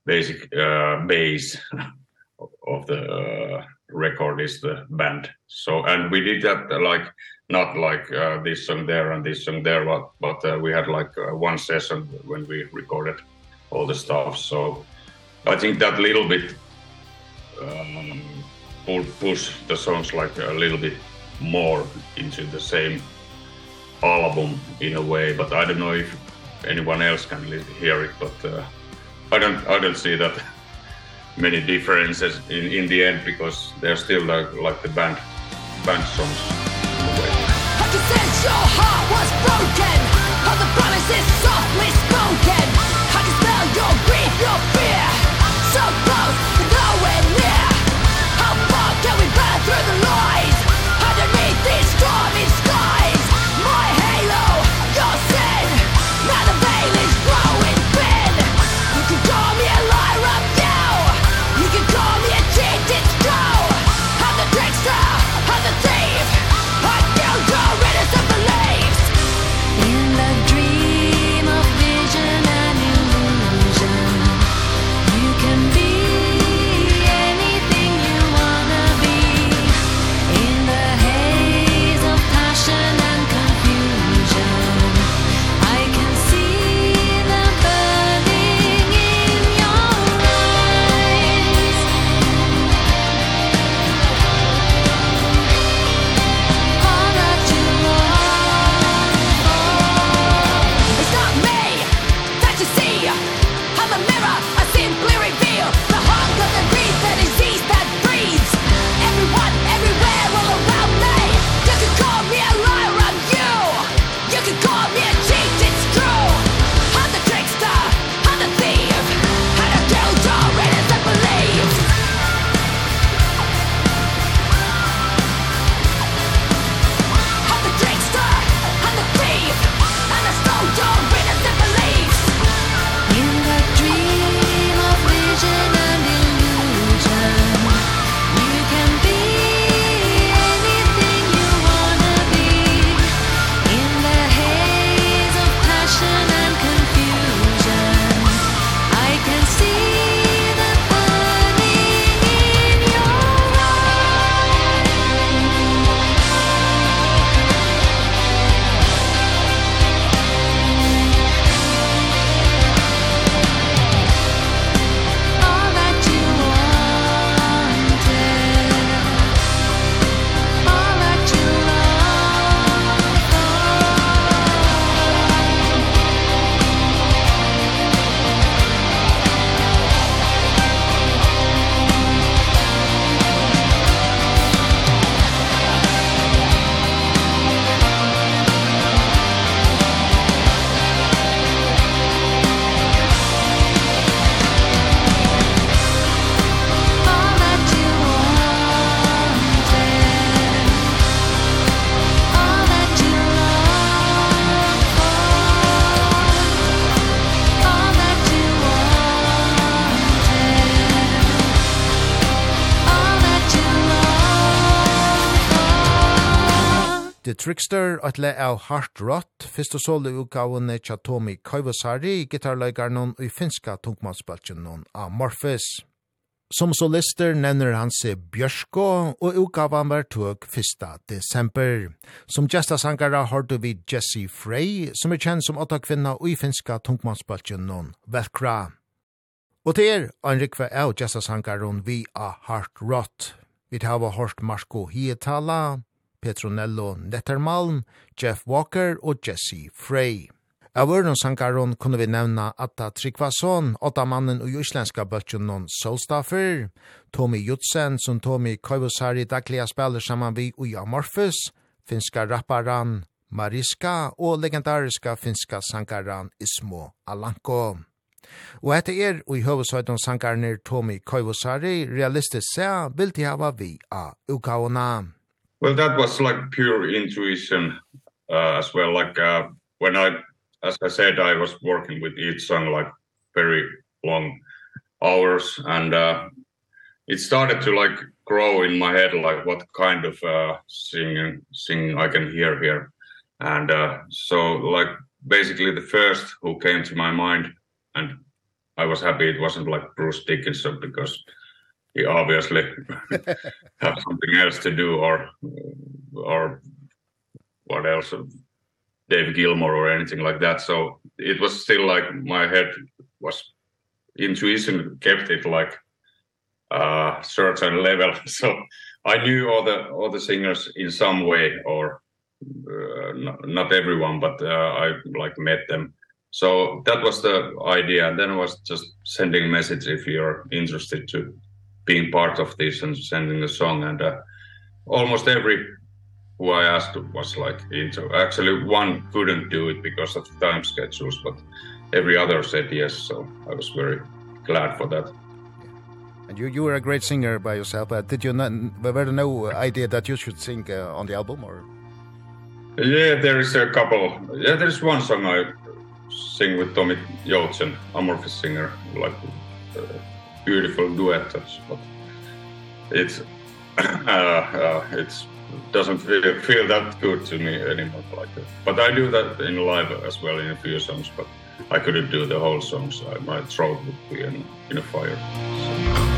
basic 0.06 0.50
uh 0.56 1.04
base 1.04 1.58
of 2.66 2.86
the 2.86 3.02
uh, 3.02 3.64
record 3.90 4.40
is 4.40 4.60
the 4.60 4.86
band. 4.90 5.30
So 5.46 5.84
and 5.84 6.10
we 6.10 6.20
did 6.20 6.42
that 6.42 6.70
uh, 6.70 6.80
like 6.80 7.06
not 7.50 7.76
like 7.76 8.10
uh, 8.12 8.42
this 8.42 8.66
song 8.66 8.86
there 8.86 9.12
and 9.12 9.24
this 9.24 9.44
song 9.44 9.62
there 9.62 9.84
but 9.84 10.10
but 10.20 10.44
uh, 10.44 10.58
we 10.58 10.72
had 10.72 10.88
like 10.88 11.10
uh, 11.18 11.36
one 11.36 11.58
session 11.58 12.02
when 12.24 12.46
we 12.46 12.64
recorded 12.72 13.16
all 13.70 13.86
the 13.86 13.94
stuff. 13.94 14.36
So 14.36 14.84
i 15.46 15.56
think 15.56 15.78
that 15.78 15.98
little 15.98 16.28
bit 16.28 16.54
um 17.62 18.20
push 19.20 19.52
the 19.68 19.76
songs 19.76 20.12
like 20.12 20.36
a 20.38 20.52
little 20.52 20.78
bit 20.78 20.94
more 21.40 21.86
into 22.16 22.44
the 22.46 22.60
same 22.60 23.02
album 24.02 24.58
in 24.80 24.94
a 24.96 25.02
way 25.02 25.36
but 25.36 25.52
I 25.52 25.64
don't 25.64 25.78
know 25.78 25.92
if 25.92 26.16
anyone 26.66 27.02
else 27.02 27.26
can 27.26 27.42
hear 27.80 28.04
it 28.04 28.12
but 28.18 28.44
uh, 28.44 28.64
I 29.30 29.38
don't 29.38 29.66
I 29.68 29.78
don't 29.78 29.96
see 29.96 30.16
that 30.16 30.42
many 31.36 31.60
differences 31.60 32.40
in 32.48 32.66
in 32.66 32.88
the 32.88 33.04
end 33.04 33.24
because 33.24 33.72
they're 33.80 33.96
still 33.96 34.24
like 34.24 34.52
like 34.54 34.82
the 34.82 34.88
band 34.88 35.18
band 35.84 36.04
songs. 36.16 36.38
How 37.78 37.86
you 37.94 38.00
said 38.10 38.28
your 38.44 38.64
heart 38.76 39.04
was 39.14 39.30
broken? 39.46 39.98
All 40.48 40.58
the 40.58 40.68
promises 40.76 41.24
softly 41.44 41.90
spoken. 42.04 42.66
How 43.12 43.22
you 43.26 43.34
spell 43.40 43.66
your 43.78 43.92
grief, 44.06 44.32
your 44.42 44.58
fear? 44.74 45.06
So 45.72 45.82
close. 46.04 46.47
Trickster, 217.38 218.00
et 218.02 218.18
le 218.18 218.32
av 218.34 218.64
Hard 218.66 218.98
Rot, 218.98 219.44
fyrst 219.46 219.76
og 219.78 219.82
solo 219.84 220.10
utgavene 220.24 220.74
tja 220.82 220.96
Tomi 220.98 221.36
Koivosari, 221.38 222.24
gitarløygar 222.26 222.90
noen 222.90 223.12
i 223.22 223.28
finska 223.30 223.76
tungmannsbaltjen 223.84 224.58
noen 224.64 224.82
av 224.90 225.12
Morphis. 225.14 225.68
Som 226.50 226.72
solister 226.74 227.36
nevner 227.38 227.74
han 227.76 227.92
seg 227.94 228.24
Bjørsko, 228.34 228.88
og 229.20 229.40
utgavan 229.44 229.90
var 229.92 230.06
tog 230.10 230.46
1. 230.48 230.86
desember. 231.12 231.90
Som 232.26 232.48
gestasangara 232.48 233.26
har 233.30 233.44
du 233.46 233.58
vid 233.62 233.84
Jesse 233.86 234.24
Frey, 234.32 234.88
som 234.98 235.12
er 235.12 235.22
kjent 235.22 235.46
som 235.46 235.60
åtta 235.60 235.78
kvinna 235.84 236.16
i 236.26 236.34
finska 236.40 236.80
tungmannsbaltjen 236.82 237.68
noen 237.68 237.92
Velkra. 238.08 238.72
Og 239.68 239.76
til 239.76 239.92
er 239.92 240.08
en 240.24 240.40
rikve 240.40 240.70
av 240.72 240.96
gestasangaren 240.96 241.84
vi 241.86 242.02
av 242.16 242.40
Hard 242.48 242.72
Rot. 242.80 243.34
Vi 243.70 243.78
tar 243.78 244.00
av 244.00 244.14
hørt 244.16 244.40
Marko 244.40 244.86
Hietala, 244.88 245.84
Petronello 246.22 246.96
Nettermalm, 246.96 247.84
Jeff 248.22 248.46
Walker 248.46 248.96
og 249.02 249.18
Jesse 249.26 249.68
Frey. 249.74 250.28
Av 250.74 250.90
øren 250.90 251.16
sankaron 251.16 251.74
kunne 251.76 251.98
vi 251.98 252.06
nevna 252.06 252.52
Atta 252.58 252.90
Tryggvason, 252.90 253.76
åtta 253.80 254.04
mannen 254.04 254.42
og 254.42 254.48
islenska 254.60 255.04
non 255.38 255.66
Solstaffer, 255.68 256.68
Tommy 257.12 257.38
Jutsen, 257.38 257.98
som 257.98 258.20
Tommy 258.20 258.56
Koivosari 258.56 259.24
daglige 259.24 259.66
spiller 259.66 260.00
saman 260.00 260.36
vi 260.36 260.52
ui 260.58 260.74
Amorphis, 260.76 261.52
finska 261.88 262.26
rapparan 262.26 263.04
Mariska 263.30 264.10
og 264.18 264.38
legendariska 264.40 265.16
finska 265.16 265.60
sankaran 265.60 266.30
Ismo 266.40 266.90
Alanko. 267.06 267.76
Og 268.62 268.76
etter 268.76 268.92
er 268.92 269.20
og 269.26 269.38
i 269.38 269.42
høvesøyden 269.42 269.98
sankarner 269.98 270.56
Tommy 270.64 270.98
Koivosari 271.04 271.86
realistisk 271.90 272.54
seg 272.54 272.96
vil 272.96 273.10
de 273.10 273.24
hava 273.24 273.50
vi 273.50 273.78
av 273.90 274.14
ukaona. 274.28 275.17
Well, 275.60 275.74
that 275.74 275.98
was 275.98 276.20
like 276.20 276.50
pure 276.52 276.88
intuition 276.94 277.78
uh, 278.30 278.58
as 278.58 278.72
well. 278.74 278.92
Like 278.92 279.18
uh, 279.18 279.48
when 279.78 279.96
I, 279.96 280.16
as 280.62 280.76
I 280.82 280.88
said, 280.88 281.18
I 281.18 281.34
was 281.34 281.60
working 281.62 282.00
with 282.00 282.16
each 282.18 282.46
song 282.46 282.70
like 282.70 282.88
very 283.34 283.68
long 284.04 284.38
hours, 285.02 285.58
and 285.66 285.94
uh, 285.94 286.28
it 287.08 287.18
started 287.18 287.60
to 287.62 287.74
like 287.74 287.98
grow 288.24 288.62
in 288.62 288.78
my 288.78 288.92
head, 288.92 289.14
like 289.14 289.46
what 289.46 289.64
kind 289.76 290.04
of 290.04 290.22
uh, 290.22 290.58
singing 290.68 291.42
singing 291.52 291.98
I 291.98 292.08
can 292.08 292.30
hear 292.30 292.62
here, 292.62 292.92
and 293.40 293.70
uh, 293.70 293.98
so 294.10 294.56
like 294.56 294.88
basically 295.26 295.72
the 295.74 295.80
first 295.80 296.36
who 296.40 296.58
came 296.60 296.84
to 296.84 296.94
my 296.94 297.10
mind, 297.10 297.48
and 297.96 298.18
I 298.76 298.84
was 298.84 299.00
happy 299.00 299.28
it 299.28 299.40
wasn't 299.40 299.68
like 299.68 299.94
Bruce 299.96 300.24
Dickinson 300.24 300.78
because 300.80 301.20
we 301.94 302.04
obviously. 302.04 302.62
Have 303.80 303.98
something 304.00 304.34
else 304.36 304.58
to 304.60 304.74
do 304.74 304.96
or 304.96 305.28
or 306.14 306.62
what 307.64 307.86
else 307.86 308.14
Dave 309.08 309.34
Gilmore 309.34 309.74
or 309.74 309.90
anything 309.90 310.20
like 310.20 310.40
that. 310.40 310.60
So 310.60 311.00
it 311.18 311.40
was 311.40 311.62
still 311.62 311.86
like 311.86 312.14
my 312.14 312.46
head 312.46 312.70
was 313.20 313.42
intuition 314.18 314.98
kept 315.00 315.30
it 315.30 315.46
like 315.46 315.78
uh 316.70 317.22
certain 317.22 317.82
level. 317.82 318.12
So 318.26 318.54
I 319.04 319.16
knew 319.24 319.48
all 319.48 319.64
the 319.64 319.88
all 319.88 320.10
the 320.10 320.20
singers 320.20 320.70
in 320.76 320.90
some 320.90 321.26
way 321.26 321.54
or 321.64 322.02
uh, 322.44 323.12
not, 323.14 323.48
not 323.48 323.72
everyone 323.72 324.20
but 324.20 324.40
uh, 324.42 324.70
I 324.84 324.92
like 325.18 325.38
met 325.38 325.60
them. 325.68 325.94
So 326.30 326.82
that 326.84 327.02
was 327.02 327.22
the 327.22 327.56
idea. 327.66 328.08
And 328.08 328.18
then 328.18 328.36
was 328.36 328.60
just 328.60 328.84
sending 329.04 329.50
message 329.50 329.86
if 329.86 330.06
you're 330.06 330.46
interested 330.52 331.08
to 331.08 331.34
being 331.88 332.12
part 332.12 332.38
of 332.38 332.54
this 332.58 332.82
and 332.82 332.96
sending 332.96 333.42
a 333.42 333.48
song 333.48 333.82
and 333.82 334.00
uh, 334.02 334.20
almost 334.86 335.26
every 335.26 335.58
who 336.38 336.50
I 336.50 336.64
asked 336.76 336.94
was 337.14 337.36
like 337.36 337.60
into 337.72 338.00
actually 338.14 338.54
one 338.62 338.90
couldn't 339.12 339.48
do 339.48 339.70
it 339.70 339.82
because 339.82 340.14
of 340.14 340.22
the 340.28 340.36
time 340.46 340.62
schedules 340.62 341.18
but 341.24 341.34
every 341.98 342.16
other 342.22 342.42
said 342.42 342.66
yes 342.70 342.94
so 343.08 343.26
I 343.50 343.54
was 343.54 343.68
very 343.70 344.00
glad 344.44 344.76
for 344.78 344.86
that. 344.92 345.06
And 346.28 346.38
you 346.38 346.46
you 346.56 346.62
were 346.66 346.76
a 346.76 346.84
great 346.88 347.02
singer 347.02 347.38
by 347.38 347.54
yourself 347.60 347.88
but 347.88 348.06
did 348.12 348.22
you 348.22 348.32
not 348.32 348.52
were 348.82 348.92
there 348.92 349.12
no 349.24 349.50
idea 349.68 349.88
that 349.88 350.04
you 350.08 350.16
should 350.22 350.38
sing 350.38 350.62
uh, 350.70 350.98
on 351.00 351.06
the 351.06 351.14
album 351.14 351.38
or? 351.42 351.56
Yeah 352.76 353.14
there 353.24 353.40
is 353.40 353.56
a 353.56 353.66
couple 353.78 354.04
yeah 354.44 354.56
there's 354.60 354.80
one 354.92 355.00
song 355.08 355.22
I 355.26 355.38
sing 356.36 356.58
with 356.58 356.70
Tommy 356.76 356.96
Joutsen 357.30 357.70
amorphous 357.94 358.34
singer 358.42 358.68
like 358.94 359.16
uh, 359.76 359.82
beautiful 360.48 360.88
duet. 360.96 361.32
But 361.68 361.78
it's 362.90 363.20
uh, 363.78 363.82
uh 363.82 364.86
it's 364.92 365.26
doesn't 365.72 365.98
feel, 365.98 366.40
feel 366.40 366.66
that 366.68 367.00
good 367.00 367.24
to 367.26 367.38
me 367.38 367.54
anymore 367.72 368.04
like 368.16 368.34
that. 368.34 368.44
But 368.64 368.80
I 368.80 368.90
do 369.00 369.10
that 369.10 369.40
in 369.40 369.56
live 369.72 369.90
as 370.04 370.22
well 370.22 370.38
in 370.38 370.50
a 370.50 370.56
few 370.56 370.78
songs, 370.78 371.10
but 371.16 371.26
I 371.70 371.78
couldn't 371.78 372.10
do 372.10 372.26
the 372.26 372.38
whole 372.38 372.60
songs. 372.60 373.02
I, 373.10 373.18
my 373.32 373.40
throat 373.42 373.78
would 373.84 374.00
be 374.10 374.22
in, 374.22 374.44
in 374.70 374.78
a 374.78 374.82
fire. 374.82 375.16
So. 375.16 376.17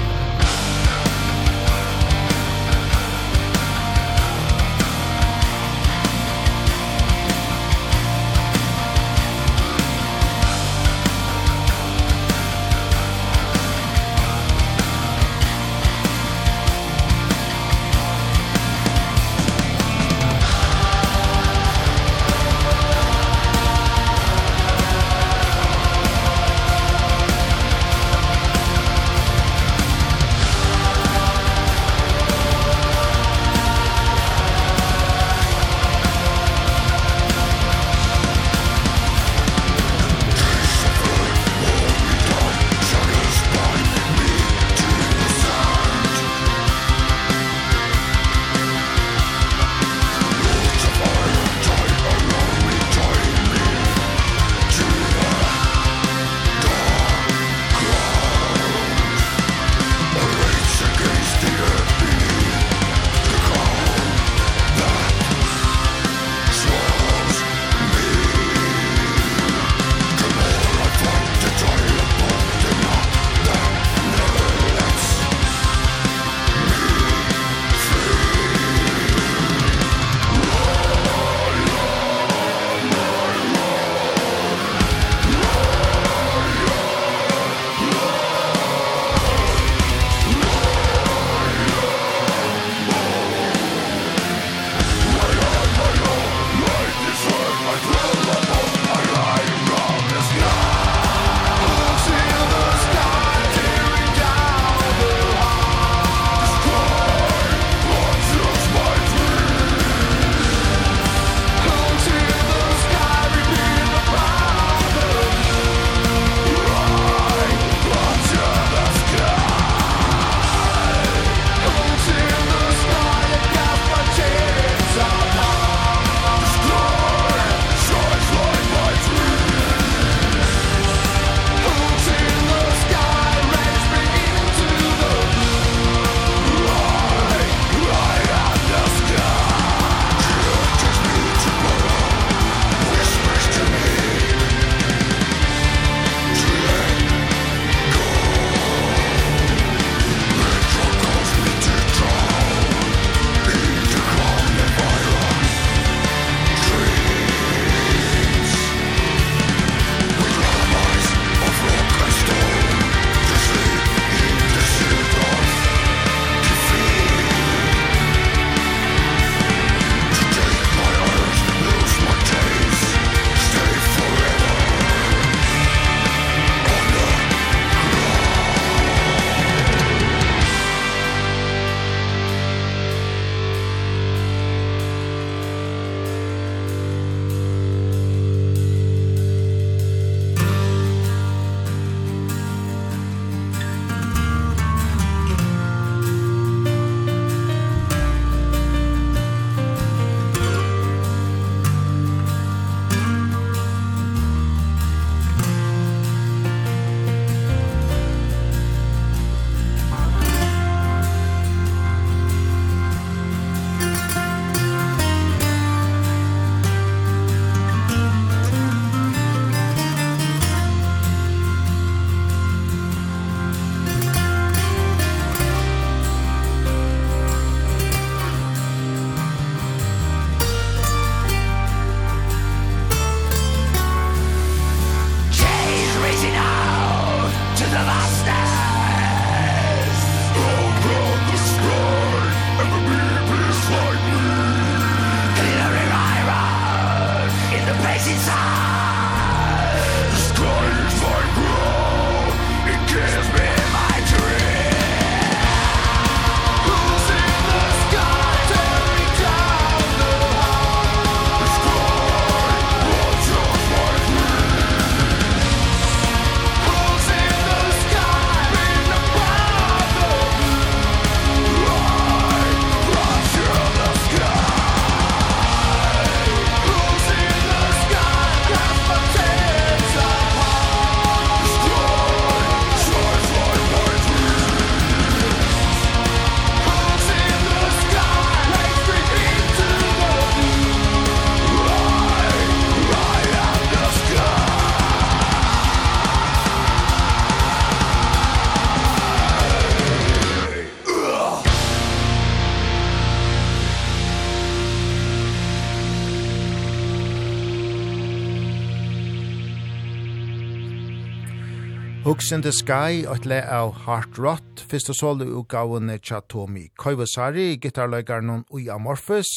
Box 312.20 312.32
in 312.32 312.42
the 312.42 312.52
Sky 312.52 313.06
og 313.08 313.14
et 313.16 313.26
le 313.30 313.36
av 313.48 313.70
Heart 313.86 314.18
Rot, 314.20 314.60
fyrst 314.68 314.90
og 314.92 314.96
solo 314.98 315.24
utgavene 315.40 315.94
tja 316.04 316.18
Tomi 316.28 316.66
Koivasari, 316.76 317.54
gitarløygarnon 317.62 318.42
Ui 318.52 318.66
Amorphis, 318.68 319.30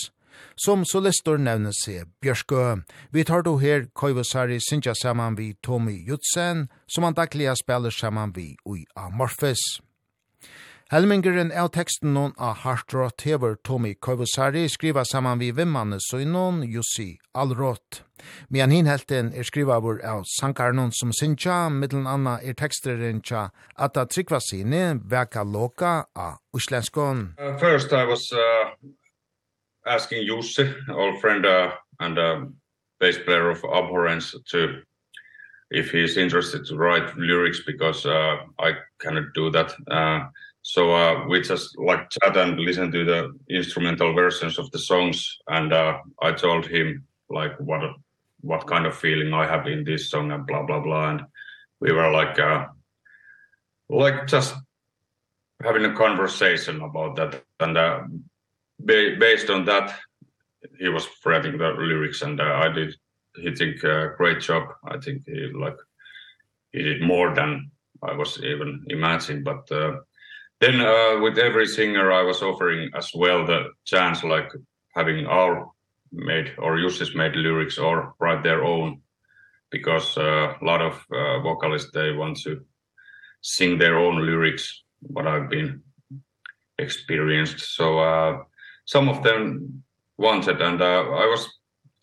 som 0.59 0.83
solistor 0.83 1.39
nevner 1.39 1.71
seg 1.77 2.11
Bjørskø. 2.19 2.81
Vi 3.15 3.23
tar 3.23 3.47
då 3.47 3.55
her 3.61 3.87
Koivasari 3.95 4.59
synja 4.59 4.97
saman 4.99 5.37
vi 5.39 5.53
Tomi 5.63 5.95
Jutsen, 6.03 6.67
som 6.85 7.07
han 7.07 7.15
daglig 7.15 7.47
spiller 7.55 7.89
saman 7.89 8.35
vi 8.35 8.57
Ui 8.65 8.83
Amorphis. 8.97 9.63
Helmingeren 10.93 11.49
av 11.57 11.71
teksten 11.73 12.11
noen 12.13 12.35
av 12.37 12.59
Hartrott 12.61 13.23
hever 13.25 13.55
Tommy 13.65 13.95
Koivosari 13.97 14.67
skriva 14.69 15.01
saman 15.09 15.39
vi 15.41 15.47
vimmane 15.57 15.97
søgnon 15.97 16.59
Jussi 16.69 17.17
Alrott. 17.33 18.03
hin 18.53 18.85
helten 18.85 19.33
er 19.33 19.43
skriva 19.43 19.79
vår 19.79 20.03
av 20.05 20.21
Sankarnon 20.29 20.91
som 20.91 21.11
sinja, 21.11 21.69
middelen 21.69 22.05
anna 22.05 22.37
er 22.43 22.53
teksteren 22.53 23.23
tja 23.23 23.49
Atta 23.75 24.05
Tryggvasine 24.05 25.01
veka 25.09 25.41
loka 25.43 26.05
av 26.15 26.37
Uslenskon. 26.53 27.33
Uh, 27.39 27.57
first 27.57 27.91
I 27.91 28.03
was 28.03 28.31
uh, 28.31 28.69
asking 29.87 30.27
Jussi, 30.27 30.71
old 30.91 31.19
friend 31.19 31.43
uh, 31.43 31.71
and 31.99 32.19
uh, 32.19 32.45
bass 32.99 33.17
player 33.17 33.49
of 33.49 33.63
Abhorrence 33.63 34.35
to 34.51 34.83
if 35.71 35.89
he's 35.89 36.17
interested 36.17 36.65
to 36.67 36.77
write 36.77 37.17
lyrics 37.17 37.61
because 37.65 38.05
uh, 38.05 38.37
I 38.59 38.73
cannot 39.01 39.33
do 39.33 39.49
that. 39.49 39.73
Uh, 39.89 40.29
So 40.63 40.95
uh, 40.95 41.25
we 41.27 41.41
just 41.41 41.77
like 41.77 42.09
chat 42.09 42.37
and 42.37 42.57
listen 42.57 42.91
to 42.91 43.03
the 43.03 43.37
instrumental 43.49 44.13
versions 44.13 44.57
of 44.57 44.71
the 44.71 44.79
songs 44.79 45.37
and 45.47 45.73
uh, 45.73 45.99
I 46.21 46.31
told 46.31 46.65
him 46.65 47.05
like 47.29 47.57
what 47.59 47.81
what 48.39 48.65
kind 48.67 48.85
of 48.85 48.97
feeling 48.97 49.33
I 49.33 49.45
have 49.45 49.67
in 49.67 49.83
this 49.83 50.09
song 50.09 50.31
and 50.31 50.47
blah 50.47 50.63
blah 50.63 50.79
blah 50.79 51.09
and 51.11 51.21
we 51.81 51.91
were 51.91 52.09
like 52.11 52.39
uh, 52.39 52.67
like 53.89 54.25
just 54.25 54.55
having 55.61 55.83
a 55.83 55.93
conversation 55.93 56.81
about 56.81 57.17
that 57.17 57.43
and 57.59 57.77
uh, 57.77 57.99
ba 58.79 59.17
based 59.19 59.49
on 59.49 59.65
that 59.65 59.93
he 60.79 60.87
was 60.87 61.07
writing 61.25 61.57
the 61.57 61.69
lyrics 61.71 62.21
and 62.21 62.39
uh, 62.39 62.61
I 62.63 62.69
did 62.69 62.95
he 63.35 63.53
think 63.53 63.83
a 63.83 63.97
uh, 63.97 64.15
great 64.15 64.39
job. 64.39 64.63
I 64.85 64.97
think 64.97 65.23
he 65.25 65.51
like 65.53 65.77
he 66.71 66.83
did 66.83 67.01
more 67.01 67.35
than 67.35 67.71
I 68.01 68.13
was 68.13 68.41
even 68.43 68.85
imagining 68.87 69.43
but 69.43 69.69
uh, 69.71 69.97
then 70.63 70.79
uh, 70.79 71.19
with 71.19 71.37
every 71.37 71.67
singer 71.67 72.11
I 72.11 72.23
was 72.23 72.41
offering 72.41 72.89
as 72.95 73.11
well 73.13 73.45
the 73.45 73.71
chance 73.83 74.23
like 74.23 74.49
having 74.95 75.25
our 75.25 75.69
made 76.13 76.53
or 76.57 76.77
uses 76.77 77.15
made 77.15 77.35
lyrics 77.35 77.77
or 77.77 78.15
write 78.19 78.43
their 78.43 78.63
own. 78.63 79.01
Because 79.71 80.17
uh, 80.17 80.53
a 80.61 80.63
lot 80.63 80.81
of 80.81 80.93
uh, 81.11 81.39
vocalists 81.39 81.91
they 81.93 82.11
want 82.11 82.37
to 82.43 82.61
sing 83.41 83.77
their 83.77 83.97
own 83.97 84.25
lyrics 84.25 84.83
what 85.01 85.27
I've 85.27 85.49
been 85.49 85.81
experienced. 86.77 87.59
So 87.59 87.99
uh 87.99 88.43
some 88.85 89.09
of 89.09 89.23
them 89.23 89.83
wanted 90.17 90.61
and 90.61 90.81
uh, 90.81 91.03
I 91.23 91.25
was 91.25 91.47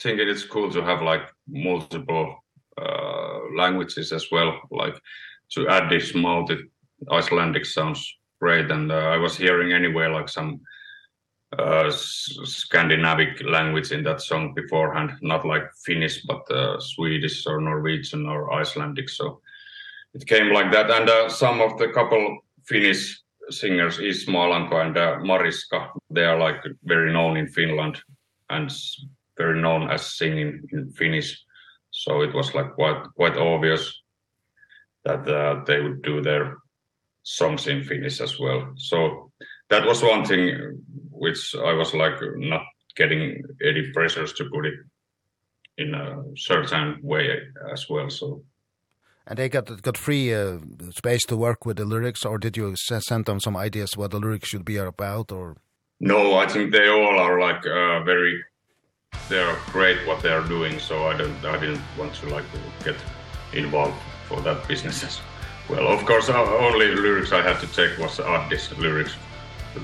thinking 0.02 0.28
it's 0.28 0.44
cool 0.44 0.70
to 0.72 0.82
have 0.82 1.02
like 1.02 1.26
multiple 1.46 2.36
uh 2.76 3.38
languages 3.56 4.12
as 4.12 4.26
well 4.32 4.60
like 4.70 4.96
to 5.54 5.68
add 5.68 5.90
this 5.90 6.14
multi 6.14 6.56
Icelandic 7.10 7.64
sounds 7.64 8.19
great 8.40 8.70
and 8.70 8.90
uh, 8.90 8.96
I 9.14 9.16
was 9.16 9.36
hearing 9.36 9.72
anywhere 9.72 10.10
like 10.10 10.28
some 10.28 10.60
uh 11.58 11.90
Scandinavic 11.90 13.42
language 13.44 13.90
in 13.90 14.04
that 14.04 14.20
song 14.20 14.54
beforehand. 14.54 15.12
Not 15.20 15.44
like 15.44 15.64
Finnish 15.84 16.22
but 16.22 16.50
uh, 16.50 16.78
Swedish 16.80 17.46
or 17.46 17.60
Norwegian 17.60 18.26
or 18.26 18.52
Icelandic 18.52 19.08
so 19.08 19.40
it 20.14 20.26
came 20.26 20.52
like 20.52 20.72
that. 20.72 20.90
And 20.90 21.08
uh, 21.08 21.28
some 21.28 21.60
of 21.60 21.78
the 21.78 21.88
couple 21.88 22.38
Finnish 22.66 23.20
singers 23.50 23.98
is 23.98 24.26
Malanko 24.26 24.84
and 24.84 24.96
uh, 24.96 25.18
Mariska 25.20 25.90
they 26.08 26.24
are 26.24 26.38
like 26.38 26.62
very 26.84 27.12
known 27.12 27.36
in 27.36 27.48
Finland 27.48 28.00
and 28.48 28.70
very 29.36 29.60
known 29.60 29.90
as 29.90 30.16
singing 30.18 30.62
in 30.72 30.90
Finnish. 30.92 31.44
So 31.90 32.22
it 32.22 32.32
was 32.32 32.54
like 32.54 32.74
quite 32.74 33.02
quite 33.16 33.36
obvious 33.36 34.02
that 35.04 35.26
uh, 35.28 35.64
they 35.66 35.80
would 35.80 36.02
do 36.02 36.20
their 36.20 36.56
songs 37.36 37.66
in 37.66 37.84
Finnish 37.84 38.20
as 38.20 38.38
well. 38.38 38.72
So 38.76 39.30
that 39.68 39.86
was 39.86 40.02
one 40.02 40.24
thing 40.24 40.82
which 41.10 41.54
I 41.54 41.72
was 41.72 41.94
like 41.94 42.18
not 42.36 42.62
getting 42.96 43.42
any 43.64 43.90
pressures 43.92 44.32
to 44.34 44.44
put 44.52 44.66
it 44.66 44.74
in 45.78 45.94
a 45.94 46.22
certain 46.36 46.98
way 47.02 47.38
as 47.72 47.88
well. 47.88 48.10
So 48.10 48.42
and 49.26 49.38
they 49.38 49.48
got 49.48 49.82
got 49.82 49.96
free 49.96 50.34
uh, 50.34 50.58
space 50.90 51.24
to 51.26 51.36
work 51.36 51.64
with 51.64 51.76
the 51.76 51.84
lyrics 51.84 52.24
or 52.24 52.38
did 52.38 52.56
you 52.56 52.74
send 52.76 53.26
them 53.26 53.38
some 53.38 53.56
ideas 53.56 53.96
what 53.96 54.10
the 54.10 54.18
lyrics 54.18 54.48
should 54.48 54.64
be 54.64 54.76
about 54.76 55.30
or 55.30 55.56
No, 56.00 56.34
I 56.34 56.46
think 56.48 56.72
they 56.72 56.88
all 56.88 57.18
are 57.20 57.38
like 57.38 57.64
uh, 57.66 58.02
very 58.02 58.42
they're 59.28 59.56
great 59.72 59.98
what 60.06 60.22
they 60.22 60.32
are 60.32 60.46
doing 60.48 60.78
so 60.78 61.06
I 61.06 61.16
don't 61.16 61.44
I 61.44 61.58
didn't 61.60 61.82
want 61.98 62.14
to 62.20 62.26
like 62.28 62.48
get 62.84 62.96
involved 63.52 63.98
for 64.28 64.40
that 64.40 64.66
business 64.66 65.04
as 65.04 65.18
well. 65.18 65.29
Well, 65.70 65.86
of 65.86 66.04
course, 66.04 66.28
our 66.28 66.58
only 66.58 66.96
lyrics 66.96 67.30
I 67.30 67.42
had 67.42 67.60
to 67.60 67.66
take 67.68 67.96
was 67.96 68.18
Addis 68.18 68.76
lyrics 68.76 69.14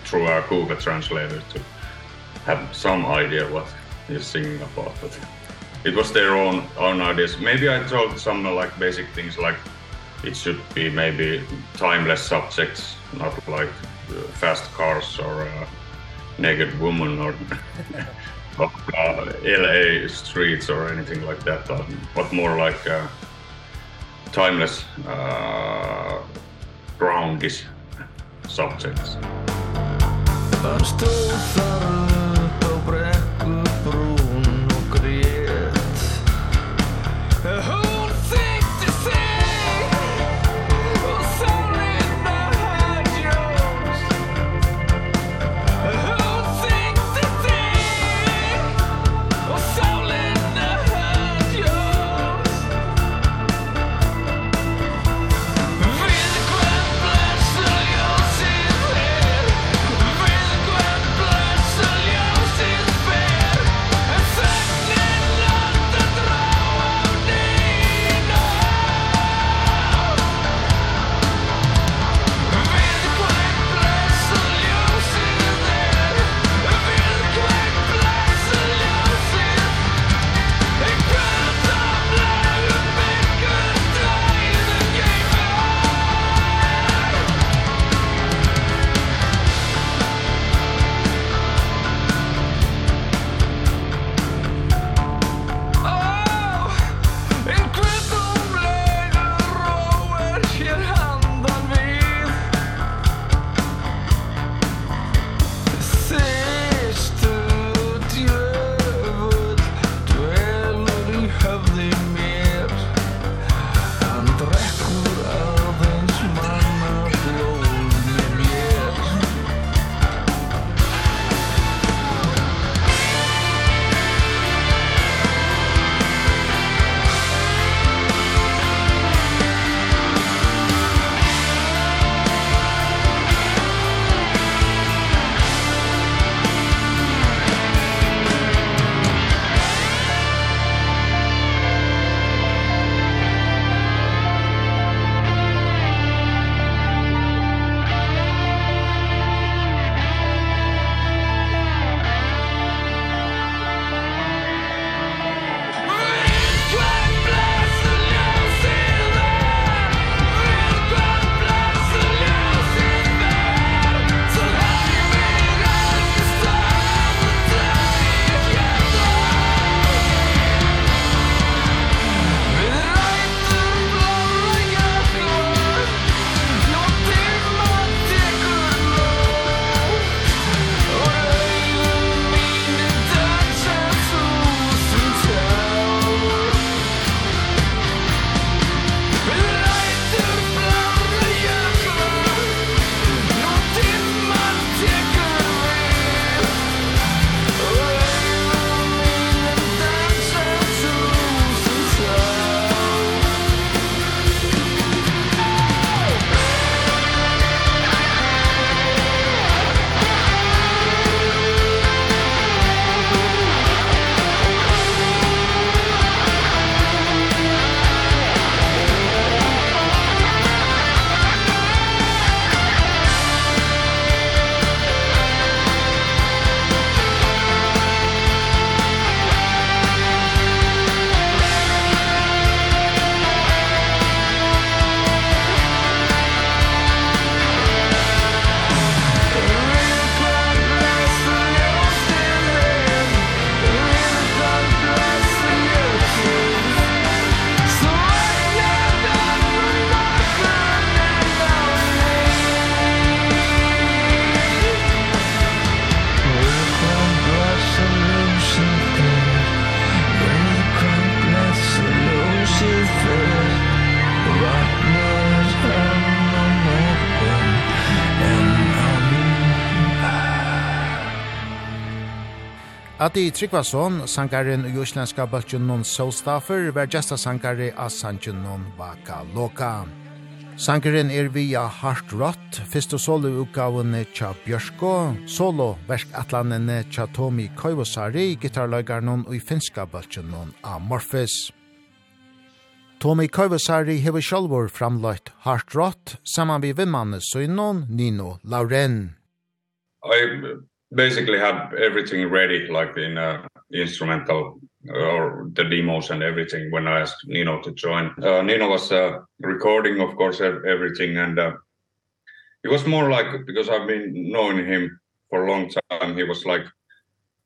through 0.04 0.26
our 0.26 0.42
Google 0.48 0.76
translator 0.76 1.40
to 1.52 1.60
have 2.44 2.74
some 2.74 3.06
idea 3.06 3.48
what 3.52 3.68
he's 4.08 4.26
singing 4.26 4.60
about. 4.62 4.92
But 5.00 5.16
it 5.84 5.94
was 5.94 6.12
their 6.12 6.34
own 6.34 6.64
own 6.76 7.00
ideas. 7.00 7.38
Maybe 7.38 7.68
I 7.70 7.84
told 7.84 8.18
some 8.18 8.42
like 8.42 8.76
basic 8.80 9.06
things 9.14 9.38
like 9.38 9.58
it 10.24 10.36
should 10.36 10.60
be 10.74 10.90
maybe 10.90 11.40
timeless 11.74 12.20
subjects, 12.20 12.96
not 13.16 13.32
like 13.46 13.70
uh, 14.10 14.22
fast 14.40 14.64
cars 14.72 15.20
or 15.20 15.42
uh, 15.42 15.66
naked 16.36 16.76
woman 16.80 17.20
or 17.20 17.32
uh, 18.58 19.32
LA 19.44 20.08
streets 20.08 20.68
or 20.68 20.88
anything 20.88 21.24
like 21.24 21.44
that, 21.44 21.68
but 22.12 22.32
more 22.32 22.56
like 22.56 22.88
uh, 22.88 23.06
timeless 24.32 24.84
uh, 25.06 26.22
groundish 26.98 27.64
subjects. 28.48 29.16
I'm 30.64 30.84
still 30.84 32.25
Valdi 273.16 273.32
Tryggvason, 273.32 274.02
sangaren 274.04 274.66
og 274.68 274.74
jøslenska 274.76 275.24
bøltjunnon 275.32 275.86
Soulstaffer, 275.88 276.66
var 276.76 276.90
gesta 276.92 277.16
sangare 277.16 277.70
av 277.72 277.88
sangjunnon 277.88 278.66
Vaka 278.76 279.22
Loka. 279.32 279.86
Sangaren 280.60 281.08
er 281.08 281.30
via 281.32 281.62
Hart 281.78 282.12
Rott, 282.12 282.60
fyrst 282.68 282.92
og 282.92 283.00
solo 283.00 283.30
utgavene 283.40 284.02
Tja 284.12 284.34
Bjørsko, 284.44 284.92
solo 285.24 285.70
verskatlanene 285.88 286.82
Tja 286.92 287.08
Tomi 287.16 287.48
Koivosari, 287.56 288.34
gitarløygarnon 288.36 289.24
og 289.24 289.32
i 289.32 289.40
finska 289.40 289.88
bøltjunnon 289.88 290.52
Amorphis. 290.76 291.54
Tomi 293.00 293.32
Koivosari 293.32 293.96
hever 294.04 294.20
sjálfur 294.20 294.68
framløyt 294.68 295.32
Hart 295.48 295.72
Rott, 295.72 296.18
saman 296.20 296.68
vi 296.68 296.76
vimmanne 296.76 297.24
søgnon 297.32 297.86
Nino 297.88 298.36
Lauren. 298.44 299.14
I'm 300.04 300.68
basically 300.96 301.38
have 301.38 301.74
everything 301.74 302.28
ready 302.30 302.66
like 302.68 302.96
in 302.96 303.18
uh, 303.18 303.46
instrumental 303.72 304.58
or 304.88 305.48
the 305.52 305.64
demos 305.64 306.10
and 306.10 306.22
everything 306.22 306.70
when 306.70 306.88
I 306.88 307.00
asked 307.00 307.26
Nino 307.26 307.60
to 307.62 307.72
join. 307.72 308.14
Uh, 308.22 308.42
Nino 308.42 308.68
was 308.70 308.90
uh, 308.90 309.18
recording 309.40 310.00
of 310.00 310.16
course 310.16 310.40
everything 310.40 311.18
and 311.18 311.38
uh, 311.38 311.52
it 312.64 312.68
was 312.68 312.86
more 312.86 313.10
like 313.10 313.46
because 313.46 313.68
I've 313.68 313.86
been 313.86 314.30
knowing 314.32 314.64
him 314.66 314.98
for 315.30 315.44
a 315.44 315.50
long 315.50 315.70
time 315.90 316.16
he 316.16 316.24
was 316.24 316.44
like 316.46 316.64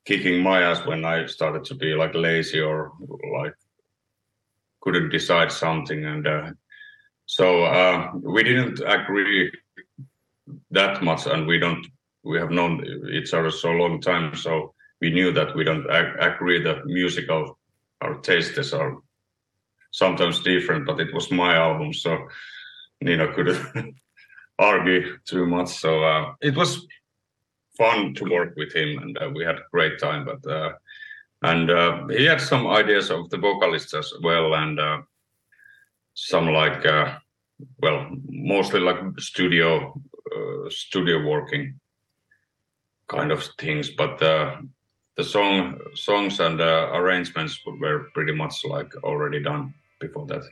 kicking 0.06 0.42
my 0.42 0.62
ass 0.62 0.86
when 0.86 1.04
I 1.04 1.26
started 1.26 1.64
to 1.64 1.74
be 1.74 1.94
like 1.94 2.14
lazy 2.14 2.60
or 2.60 2.92
like 3.40 3.54
couldn't 4.80 5.10
decide 5.10 5.52
something 5.52 6.04
and 6.04 6.26
uh, 6.26 6.50
so 7.26 7.64
uh 7.64 8.10
we 8.14 8.42
didn't 8.42 8.80
agree 8.86 9.52
that 10.70 11.02
much 11.02 11.26
and 11.26 11.46
we 11.46 11.58
don't 11.58 11.86
we 12.22 12.38
have 12.38 12.50
known 12.50 12.84
each 13.12 13.32
other 13.34 13.50
so 13.50 13.70
long 13.70 14.00
time 14.00 14.34
so 14.34 14.74
we 15.00 15.10
knew 15.10 15.32
that 15.32 15.54
we 15.56 15.64
don't 15.64 15.90
ag 15.90 16.06
agree 16.20 16.62
that 16.62 16.86
music 16.86 17.28
of 17.30 17.50
our 18.02 18.20
tastes 18.20 18.72
are 18.72 18.96
sometimes 19.92 20.40
different 20.40 20.86
but 20.86 21.00
it 21.00 21.12
was 21.14 21.30
my 21.30 21.54
album 21.54 21.92
so 21.92 22.18
Nina 23.02 23.32
couldn't 23.32 23.94
argue 24.58 25.18
too 25.24 25.46
much. 25.46 25.68
So 25.68 26.04
uh, 26.04 26.34
it 26.40 26.54
was 26.54 26.86
fun 27.78 28.14
to 28.14 28.24
work 28.24 28.54
with 28.56 28.72
him 28.74 28.98
and 28.98 29.18
uh, 29.18 29.30
we 29.34 29.44
had 29.44 29.56
a 29.56 29.64
great 29.72 29.98
time 29.98 30.26
but 30.26 30.50
uh, 30.50 30.72
and 31.42 31.70
uh, 31.70 32.06
he 32.08 32.26
had 32.26 32.40
some 32.40 32.66
ideas 32.66 33.10
of 33.10 33.30
the 33.30 33.38
vocalists 33.38 33.94
as 33.94 34.12
well 34.22 34.54
and 34.54 34.78
uh, 34.78 34.98
some 36.12 36.48
like 36.48 36.84
uh, 36.84 37.16
well 37.78 38.06
mostly 38.28 38.80
like 38.80 38.98
studio 39.18 39.98
uh, 40.34 40.68
studio 40.68 41.26
working 41.26 41.80
kind 43.16 43.32
of 43.32 43.40
things 43.58 43.90
but 43.90 44.18
the 44.18 44.36
the 45.16 45.24
song 45.24 45.78
songs 45.94 46.40
and 46.40 46.58
the 46.58 46.74
arrangements 46.94 47.60
were 47.82 47.98
pretty 48.14 48.34
much 48.42 48.54
like 48.64 48.90
already 49.02 49.40
done 49.42 49.74
before 49.98 50.26
that. 50.26 50.42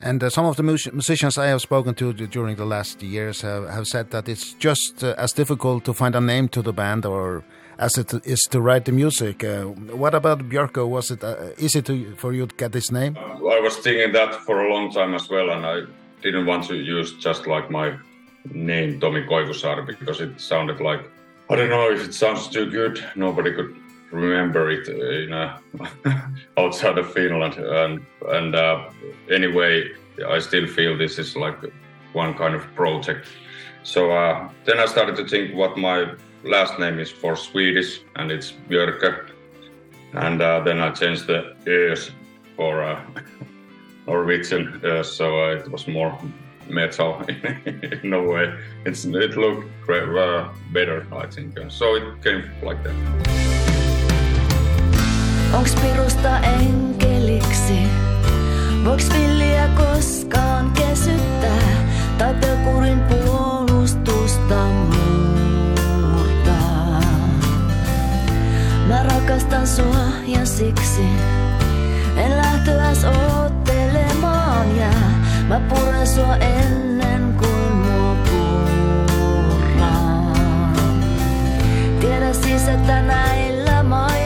And 0.00 0.22
uh, 0.22 0.30
some 0.30 0.46
of 0.46 0.56
the 0.56 0.62
music 0.62 0.92
musicians 0.92 1.38
i 1.38 1.46
have 1.46 1.60
spoken 1.60 1.94
to 1.94 2.12
during 2.12 2.56
the 2.56 2.64
last 2.64 3.02
years 3.02 3.42
have 3.42 3.64
have 3.76 3.86
said 3.86 4.06
that 4.10 4.28
it's 4.28 4.48
just 4.66 5.04
uh, 5.04 5.24
as 5.24 5.32
difficult 5.32 5.84
to 5.84 5.92
find 5.94 6.14
a 6.14 6.20
name 6.20 6.48
to 6.48 6.62
the 6.62 6.72
band 6.72 7.06
or 7.06 7.44
as 7.78 7.98
it 7.98 8.12
is 8.24 8.42
to 8.50 8.60
write 8.60 8.84
the 8.84 8.92
music. 8.92 9.42
Uh, 9.42 9.62
what 10.02 10.14
about 10.14 10.38
Björko? 10.50 10.86
Was 10.88 11.10
it 11.10 11.24
uh, 11.24 11.64
easy 11.64 11.82
to 11.82 12.14
for 12.16 12.32
you 12.32 12.46
to 12.46 12.54
get 12.56 12.72
this 12.72 12.90
name? 12.90 13.16
Uh, 13.16 13.56
i 13.56 13.60
was 13.60 13.76
thinking 13.84 14.12
that 14.12 14.30
for 14.46 14.56
a 14.64 14.68
long 14.74 14.86
time 14.98 15.12
as 15.14 15.28
well 15.30 15.48
and 15.54 15.62
i 15.74 15.76
didn't 16.24 16.46
want 16.46 16.62
to 16.70 16.76
use 16.96 17.10
just 17.26 17.42
like 17.54 17.66
my 17.70 17.88
name 18.70 19.00
Tomi 19.00 19.22
koivusar 19.30 19.86
because 19.86 20.18
it 20.24 20.40
sounded 20.40 20.80
like 20.80 21.02
I 21.50 21.56
don't 21.56 21.70
know 21.70 21.90
if 21.90 22.04
it 22.04 22.14
sounds 22.14 22.48
too 22.48 22.70
good. 22.70 23.04
Nobody 23.14 23.52
could 23.52 23.76
remember 24.10 24.70
it 24.70 24.86
you 24.88 25.30
know 25.30 25.54
outside 26.58 26.98
of 26.98 27.12
Finland. 27.12 27.54
And 27.54 28.06
and 28.28 28.54
uh 28.54 28.90
anyway 29.30 29.90
I 30.28 30.38
still 30.38 30.66
feel 30.66 30.96
this 30.96 31.18
is 31.18 31.36
like 31.36 31.58
one 32.12 32.34
kind 32.34 32.54
of 32.54 32.62
project. 32.74 33.26
So 33.82 34.10
uh 34.10 34.48
then 34.64 34.78
I 34.78 34.86
started 34.86 35.16
to 35.16 35.26
think 35.28 35.54
what 35.54 35.76
my 35.76 36.14
last 36.44 36.78
name 36.78 36.98
is 36.98 37.10
for 37.10 37.36
Swedish 37.36 38.02
and 38.16 38.30
it's 38.30 38.52
Björke. 38.68 39.30
And 40.12 40.40
uh 40.42 40.60
then 40.60 40.80
I 40.80 40.90
changed 40.90 41.26
the 41.26 41.56
ears 41.66 42.10
for 42.56 42.82
uh 42.82 43.00
Norwegian 44.06 44.80
uh, 44.84 45.02
so 45.02 45.44
uh, 45.44 45.56
it 45.56 45.70
was 45.70 45.86
more 45.86 46.18
metal 46.68 47.22
in 48.02 48.12
a 48.12 48.22
way. 48.22 48.52
It's, 48.84 49.04
it 49.04 49.36
looked 49.36 49.68
uh, 49.88 50.48
better, 50.72 51.06
I 51.12 51.26
think. 51.26 51.58
So 51.68 51.96
it 51.96 52.22
came 52.22 52.50
like 52.62 52.82
that. 52.84 52.94
Onks 55.54 55.74
pirusta 55.74 56.38
enkeliksi? 56.38 57.78
Voiks 58.84 59.08
villiä 59.12 59.68
koskaan 59.76 60.70
kesyttää? 60.70 61.62
Tai 62.18 62.34
pelkurin 62.34 63.00
puolustusta 63.00 64.66
murtaa? 65.84 66.52
Mä 68.88 69.02
rakastan 69.02 69.66
sua 69.66 70.06
ja 70.26 70.46
siksi 70.46 71.02
en 72.16 72.36
lähtöäs 72.36 73.04
oottelemaan 73.04 74.76
jää. 74.76 75.11
Mä 75.52 75.60
puren 75.60 76.06
sua 76.06 76.36
ennen 76.36 77.34
kuin 77.38 77.72
mua 77.72 78.16
purraa 78.30 80.32
Tiedä 82.00 82.32
siis, 82.32 82.68
että 82.68 83.02
näillä 83.02 83.82
mailla 83.82 84.21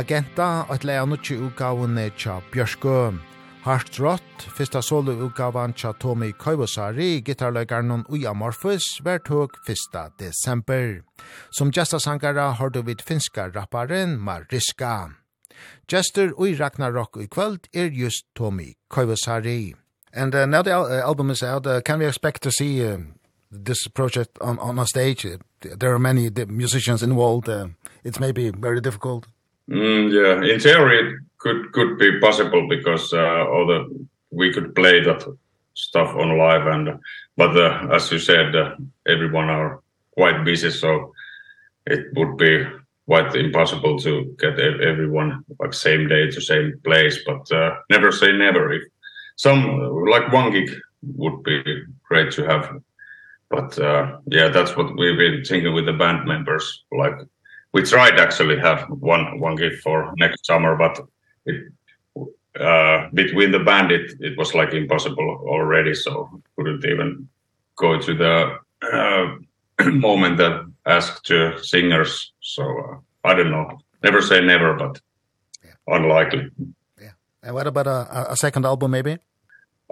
Magenta, 0.00 0.64
at 0.72 0.80
leia 0.88 1.02
nutje 1.04 1.34
utgavene 1.36 2.06
tja 2.16 2.38
Bjørskø. 2.54 3.10
Hart 3.66 3.98
Rott, 4.00 4.44
fyrsta 4.56 4.80
solo 4.80 5.12
utgavan 5.26 5.74
tja 5.76 5.90
Tommy 6.00 6.30
Koivosari, 6.32 7.20
gitarløygarnon 7.20 8.06
Ui 8.08 8.22
Amorphis, 8.24 8.86
hvert 9.04 9.28
høg 9.28 9.58
fyrsta 9.66 10.06
desember. 10.16 11.02
Som 11.52 11.68
gestasankara 11.68 12.46
har 12.56 12.72
du 12.72 12.80
vid 12.86 13.02
finska 13.04 13.50
rapparen 13.52 14.14
Mariska. 14.16 15.10
Gester 15.84 16.32
ui 16.40 16.54
Ragnarok 16.56 17.18
i 17.20 17.26
kvöld 17.28 17.68
er 17.74 17.92
just 17.92 18.24
Tommy 18.34 18.78
Koivosari. 18.88 19.74
And 20.14 20.34
uh, 20.34 20.46
now 20.46 20.62
the 20.62 20.72
al 20.72 20.88
album 20.88 21.28
is 21.30 21.42
out, 21.42 21.66
uh, 21.66 21.82
can 21.82 21.98
we 21.98 22.06
expect 22.06 22.42
to 22.44 22.50
see 22.50 22.80
uh, 22.86 22.96
this 23.52 23.86
project 23.88 24.38
on, 24.40 24.58
on 24.60 24.78
a 24.78 24.86
stage? 24.86 25.26
There 25.60 25.92
are 25.92 25.98
many 25.98 26.30
musicians 26.48 27.02
involved. 27.02 27.50
Uh, 27.50 27.66
it's 28.02 28.18
maybe 28.18 28.48
very 28.48 28.80
difficult. 28.80 29.26
Mm, 29.70 30.10
yeah, 30.12 30.52
in 30.52 30.58
theory 30.58 30.98
it 30.98 31.20
could 31.38 31.72
could 31.72 31.98
be 31.98 32.18
possible 32.20 32.66
because 32.68 33.12
uh, 33.12 33.46
all 33.46 33.66
the 33.66 34.06
we 34.30 34.52
could 34.52 34.74
play 34.74 35.00
that 35.00 35.24
stuff 35.74 36.14
on 36.16 36.36
live 36.36 36.66
and 36.66 36.98
but 37.36 37.56
uh, 37.56 37.86
as 37.92 38.10
you 38.10 38.18
said 38.18 38.54
uh, 38.56 38.74
everyone 39.06 39.48
are 39.48 39.80
quite 40.12 40.44
busy 40.44 40.70
so 40.70 41.12
it 41.86 42.06
would 42.16 42.36
be 42.36 42.64
quite 43.06 43.34
impossible 43.34 43.98
to 43.98 44.34
get 44.38 44.58
everyone 44.58 45.44
like 45.60 45.72
same 45.72 46.08
day 46.08 46.28
to 46.30 46.40
same 46.40 46.72
place 46.84 47.18
but 47.24 47.50
uh, 47.52 47.74
never 47.90 48.12
say 48.12 48.32
never. 48.32 48.72
If 48.72 48.82
some 49.36 49.60
like 50.10 50.32
one 50.32 50.52
gig 50.52 50.70
would 51.16 51.42
be 51.44 51.62
great 52.08 52.32
to 52.32 52.44
have 52.44 52.70
but 53.48 53.78
uh, 53.78 54.18
yeah 54.26 54.48
that's 54.48 54.76
what 54.76 54.96
we've 54.96 55.16
been 55.16 55.44
thinking 55.44 55.74
with 55.74 55.86
the 55.86 55.92
band 55.92 56.26
members 56.26 56.84
like 56.90 57.14
we 57.72 57.82
tried 57.82 58.18
actually 58.18 58.58
have 58.58 58.86
one 58.88 59.38
one 59.40 59.56
gig 59.56 59.78
for 59.80 60.12
next 60.16 60.46
summer 60.46 60.76
but 60.76 61.00
it 61.46 61.72
uh 62.58 63.08
between 63.14 63.52
the 63.52 63.58
band 63.58 63.90
it 63.92 64.12
it 64.20 64.36
was 64.36 64.54
like 64.54 64.72
impossible 64.72 65.28
already 65.46 65.94
so 65.94 66.28
couldn't 66.56 66.84
even 66.84 67.28
go 67.76 67.98
to 67.98 68.14
the 68.14 68.58
uh, 68.92 69.36
moment 69.90 70.36
that 70.38 70.66
asked 70.86 71.24
to 71.26 71.58
singers. 71.62 72.32
So 72.40 72.62
uh, 72.62 73.28
i 73.28 73.34
don't 73.34 73.50
know. 73.50 73.78
Never 74.02 74.22
say 74.22 74.40
never 74.40 74.74
but 74.74 75.00
yeah. 75.64 75.96
unlikely. 75.96 76.50
Yeah. 77.00 77.14
And 77.42 77.54
what 77.54 77.66
about 77.66 77.86
a 77.86 78.32
a 78.34 78.36
second 78.36 78.64
album 78.66 78.90
maybe? 78.90 79.18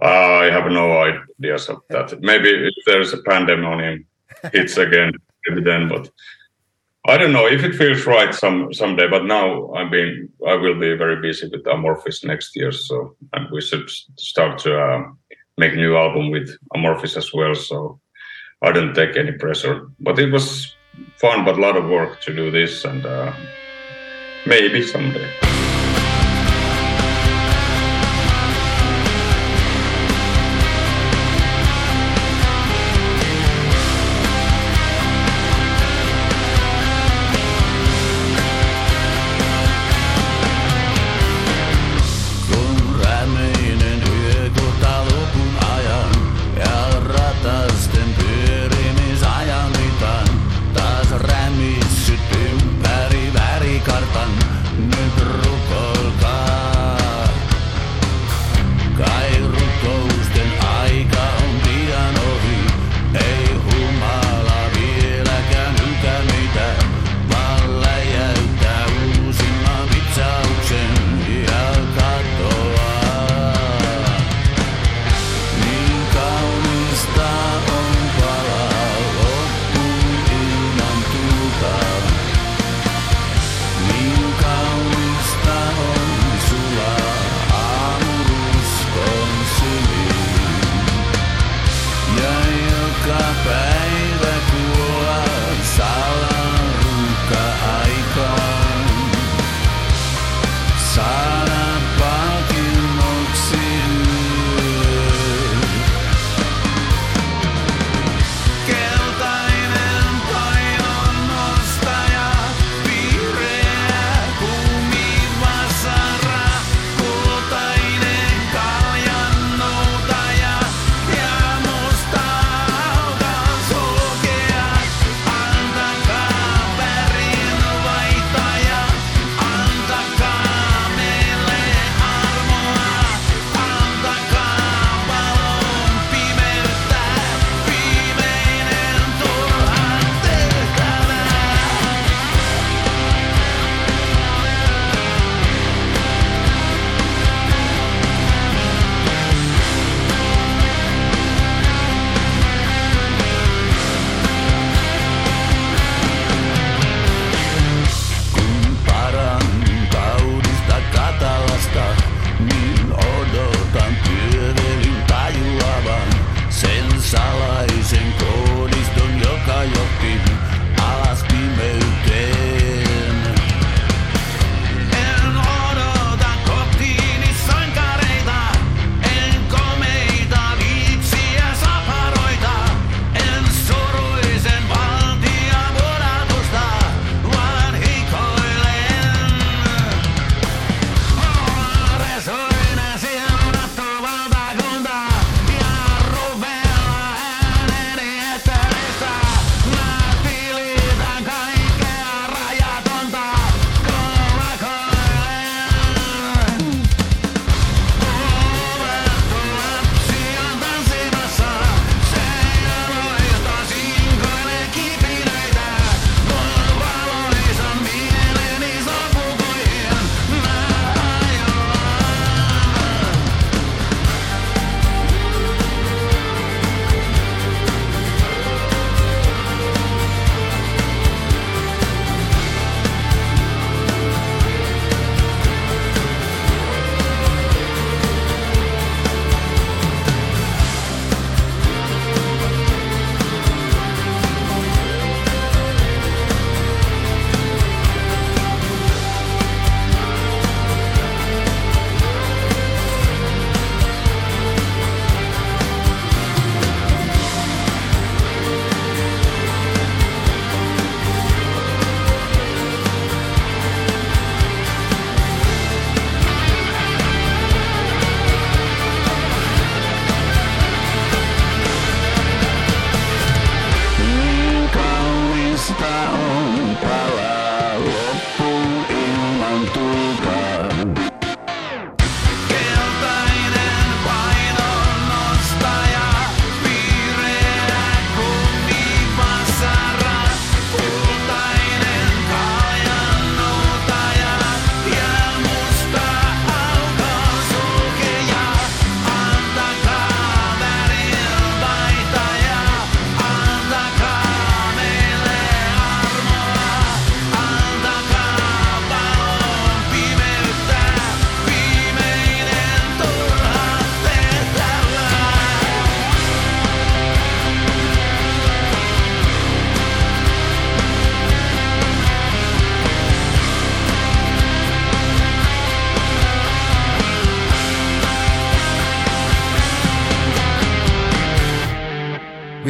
Uh, 0.01 0.45
i 0.45 0.51
have 0.57 0.71
no 0.71 0.87
idea 1.11 1.55
of 1.55 1.81
that. 1.89 2.09
Maybe 2.21 2.51
if 2.71 2.75
there's 2.87 3.13
a 3.13 3.23
pandemonium 3.31 4.05
hits 4.53 4.77
again 4.77 5.13
maybe 5.47 5.63
then 5.71 5.89
but 5.89 6.11
I 7.09 7.17
don't 7.17 7.33
know 7.33 7.47
if 7.47 7.65
it 7.65 7.75
feels 7.75 8.05
right 8.05 8.35
some 8.35 8.71
someday, 8.75 9.09
but 9.09 9.25
now 9.25 9.73
I 9.73 9.89
mean 9.89 10.29
I 10.47 10.57
will 10.57 10.79
be 10.79 10.95
very 10.95 11.17
busy 11.23 11.49
with 11.49 11.65
Amorphis 11.65 12.23
next 12.23 12.55
year, 12.55 12.71
so 12.71 13.17
and 13.33 13.51
we 13.51 13.63
should 13.63 13.89
start 14.19 14.59
to 14.65 14.79
uh, 14.79 15.05
make 15.57 15.75
new 15.75 15.97
album 15.97 16.31
with 16.31 16.55
Amorphis 16.77 17.17
as 17.17 17.33
well. 17.33 17.55
So 17.55 17.99
I 18.61 18.73
don't 18.73 18.93
take 18.93 19.17
any 19.17 19.33
pressure, 19.33 19.89
but 20.01 20.19
it 20.19 20.31
was 20.31 20.77
fun, 21.17 21.47
but 21.47 21.57
a 21.57 21.63
lot 21.63 21.79
of 21.79 21.89
work 21.89 22.21
to 22.23 22.37
do 22.37 22.51
this, 22.51 22.85
and 22.85 23.07
uh, 23.07 23.33
maybe 24.47 24.83
someday. 24.83 25.58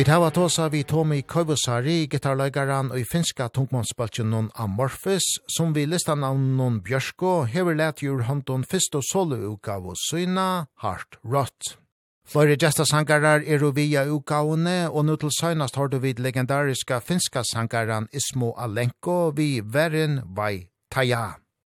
Vi 0.09 0.13
hava 0.13 0.31
tåsa 0.31 0.71
vi 0.73 0.79
Tommy 0.89 1.19
Koivosari, 1.21 2.07
gitarløygaran 2.09 2.87
og 2.95 2.97
i 2.97 3.03
finska 3.05 3.51
tungmånsbaltjen 3.53 4.31
non 4.33 4.47
Amorphis, 4.57 5.27
som 5.53 5.75
vi 5.77 5.83
listan 5.85 6.23
av 6.25 6.39
non 6.41 6.79
Bjørsko, 6.81 7.33
hever 7.53 7.77
let 7.77 8.01
jur 8.01 8.23
håndon 8.25 8.65
fyrst 8.65 8.97
og 8.97 9.05
solo 9.05 9.37
utgav 9.51 9.85
og 9.85 9.99
syna, 10.01 10.47
Hart 10.81 11.19
Rot. 11.21 11.75
Flore 12.25 12.57
gesta 12.57 12.87
sangarar 12.89 13.45
er 13.45 13.67
og 13.69 13.77
via 13.77 14.07
utgavene, 14.09 14.79
og 14.89 15.05
nu 15.05 15.19
til 15.21 15.29
søgnast 15.29 15.77
har 15.77 15.93
du 15.93 15.99
vid 16.01 16.25
legendariska 16.25 17.03
finska 17.05 17.43
sangaran 17.45 18.09
Ismo 18.09 18.55
Alenko 18.57 19.19
vi 19.37 19.61
Verin 19.61 20.23
Vai 20.25 20.71
Taja. 20.89 21.35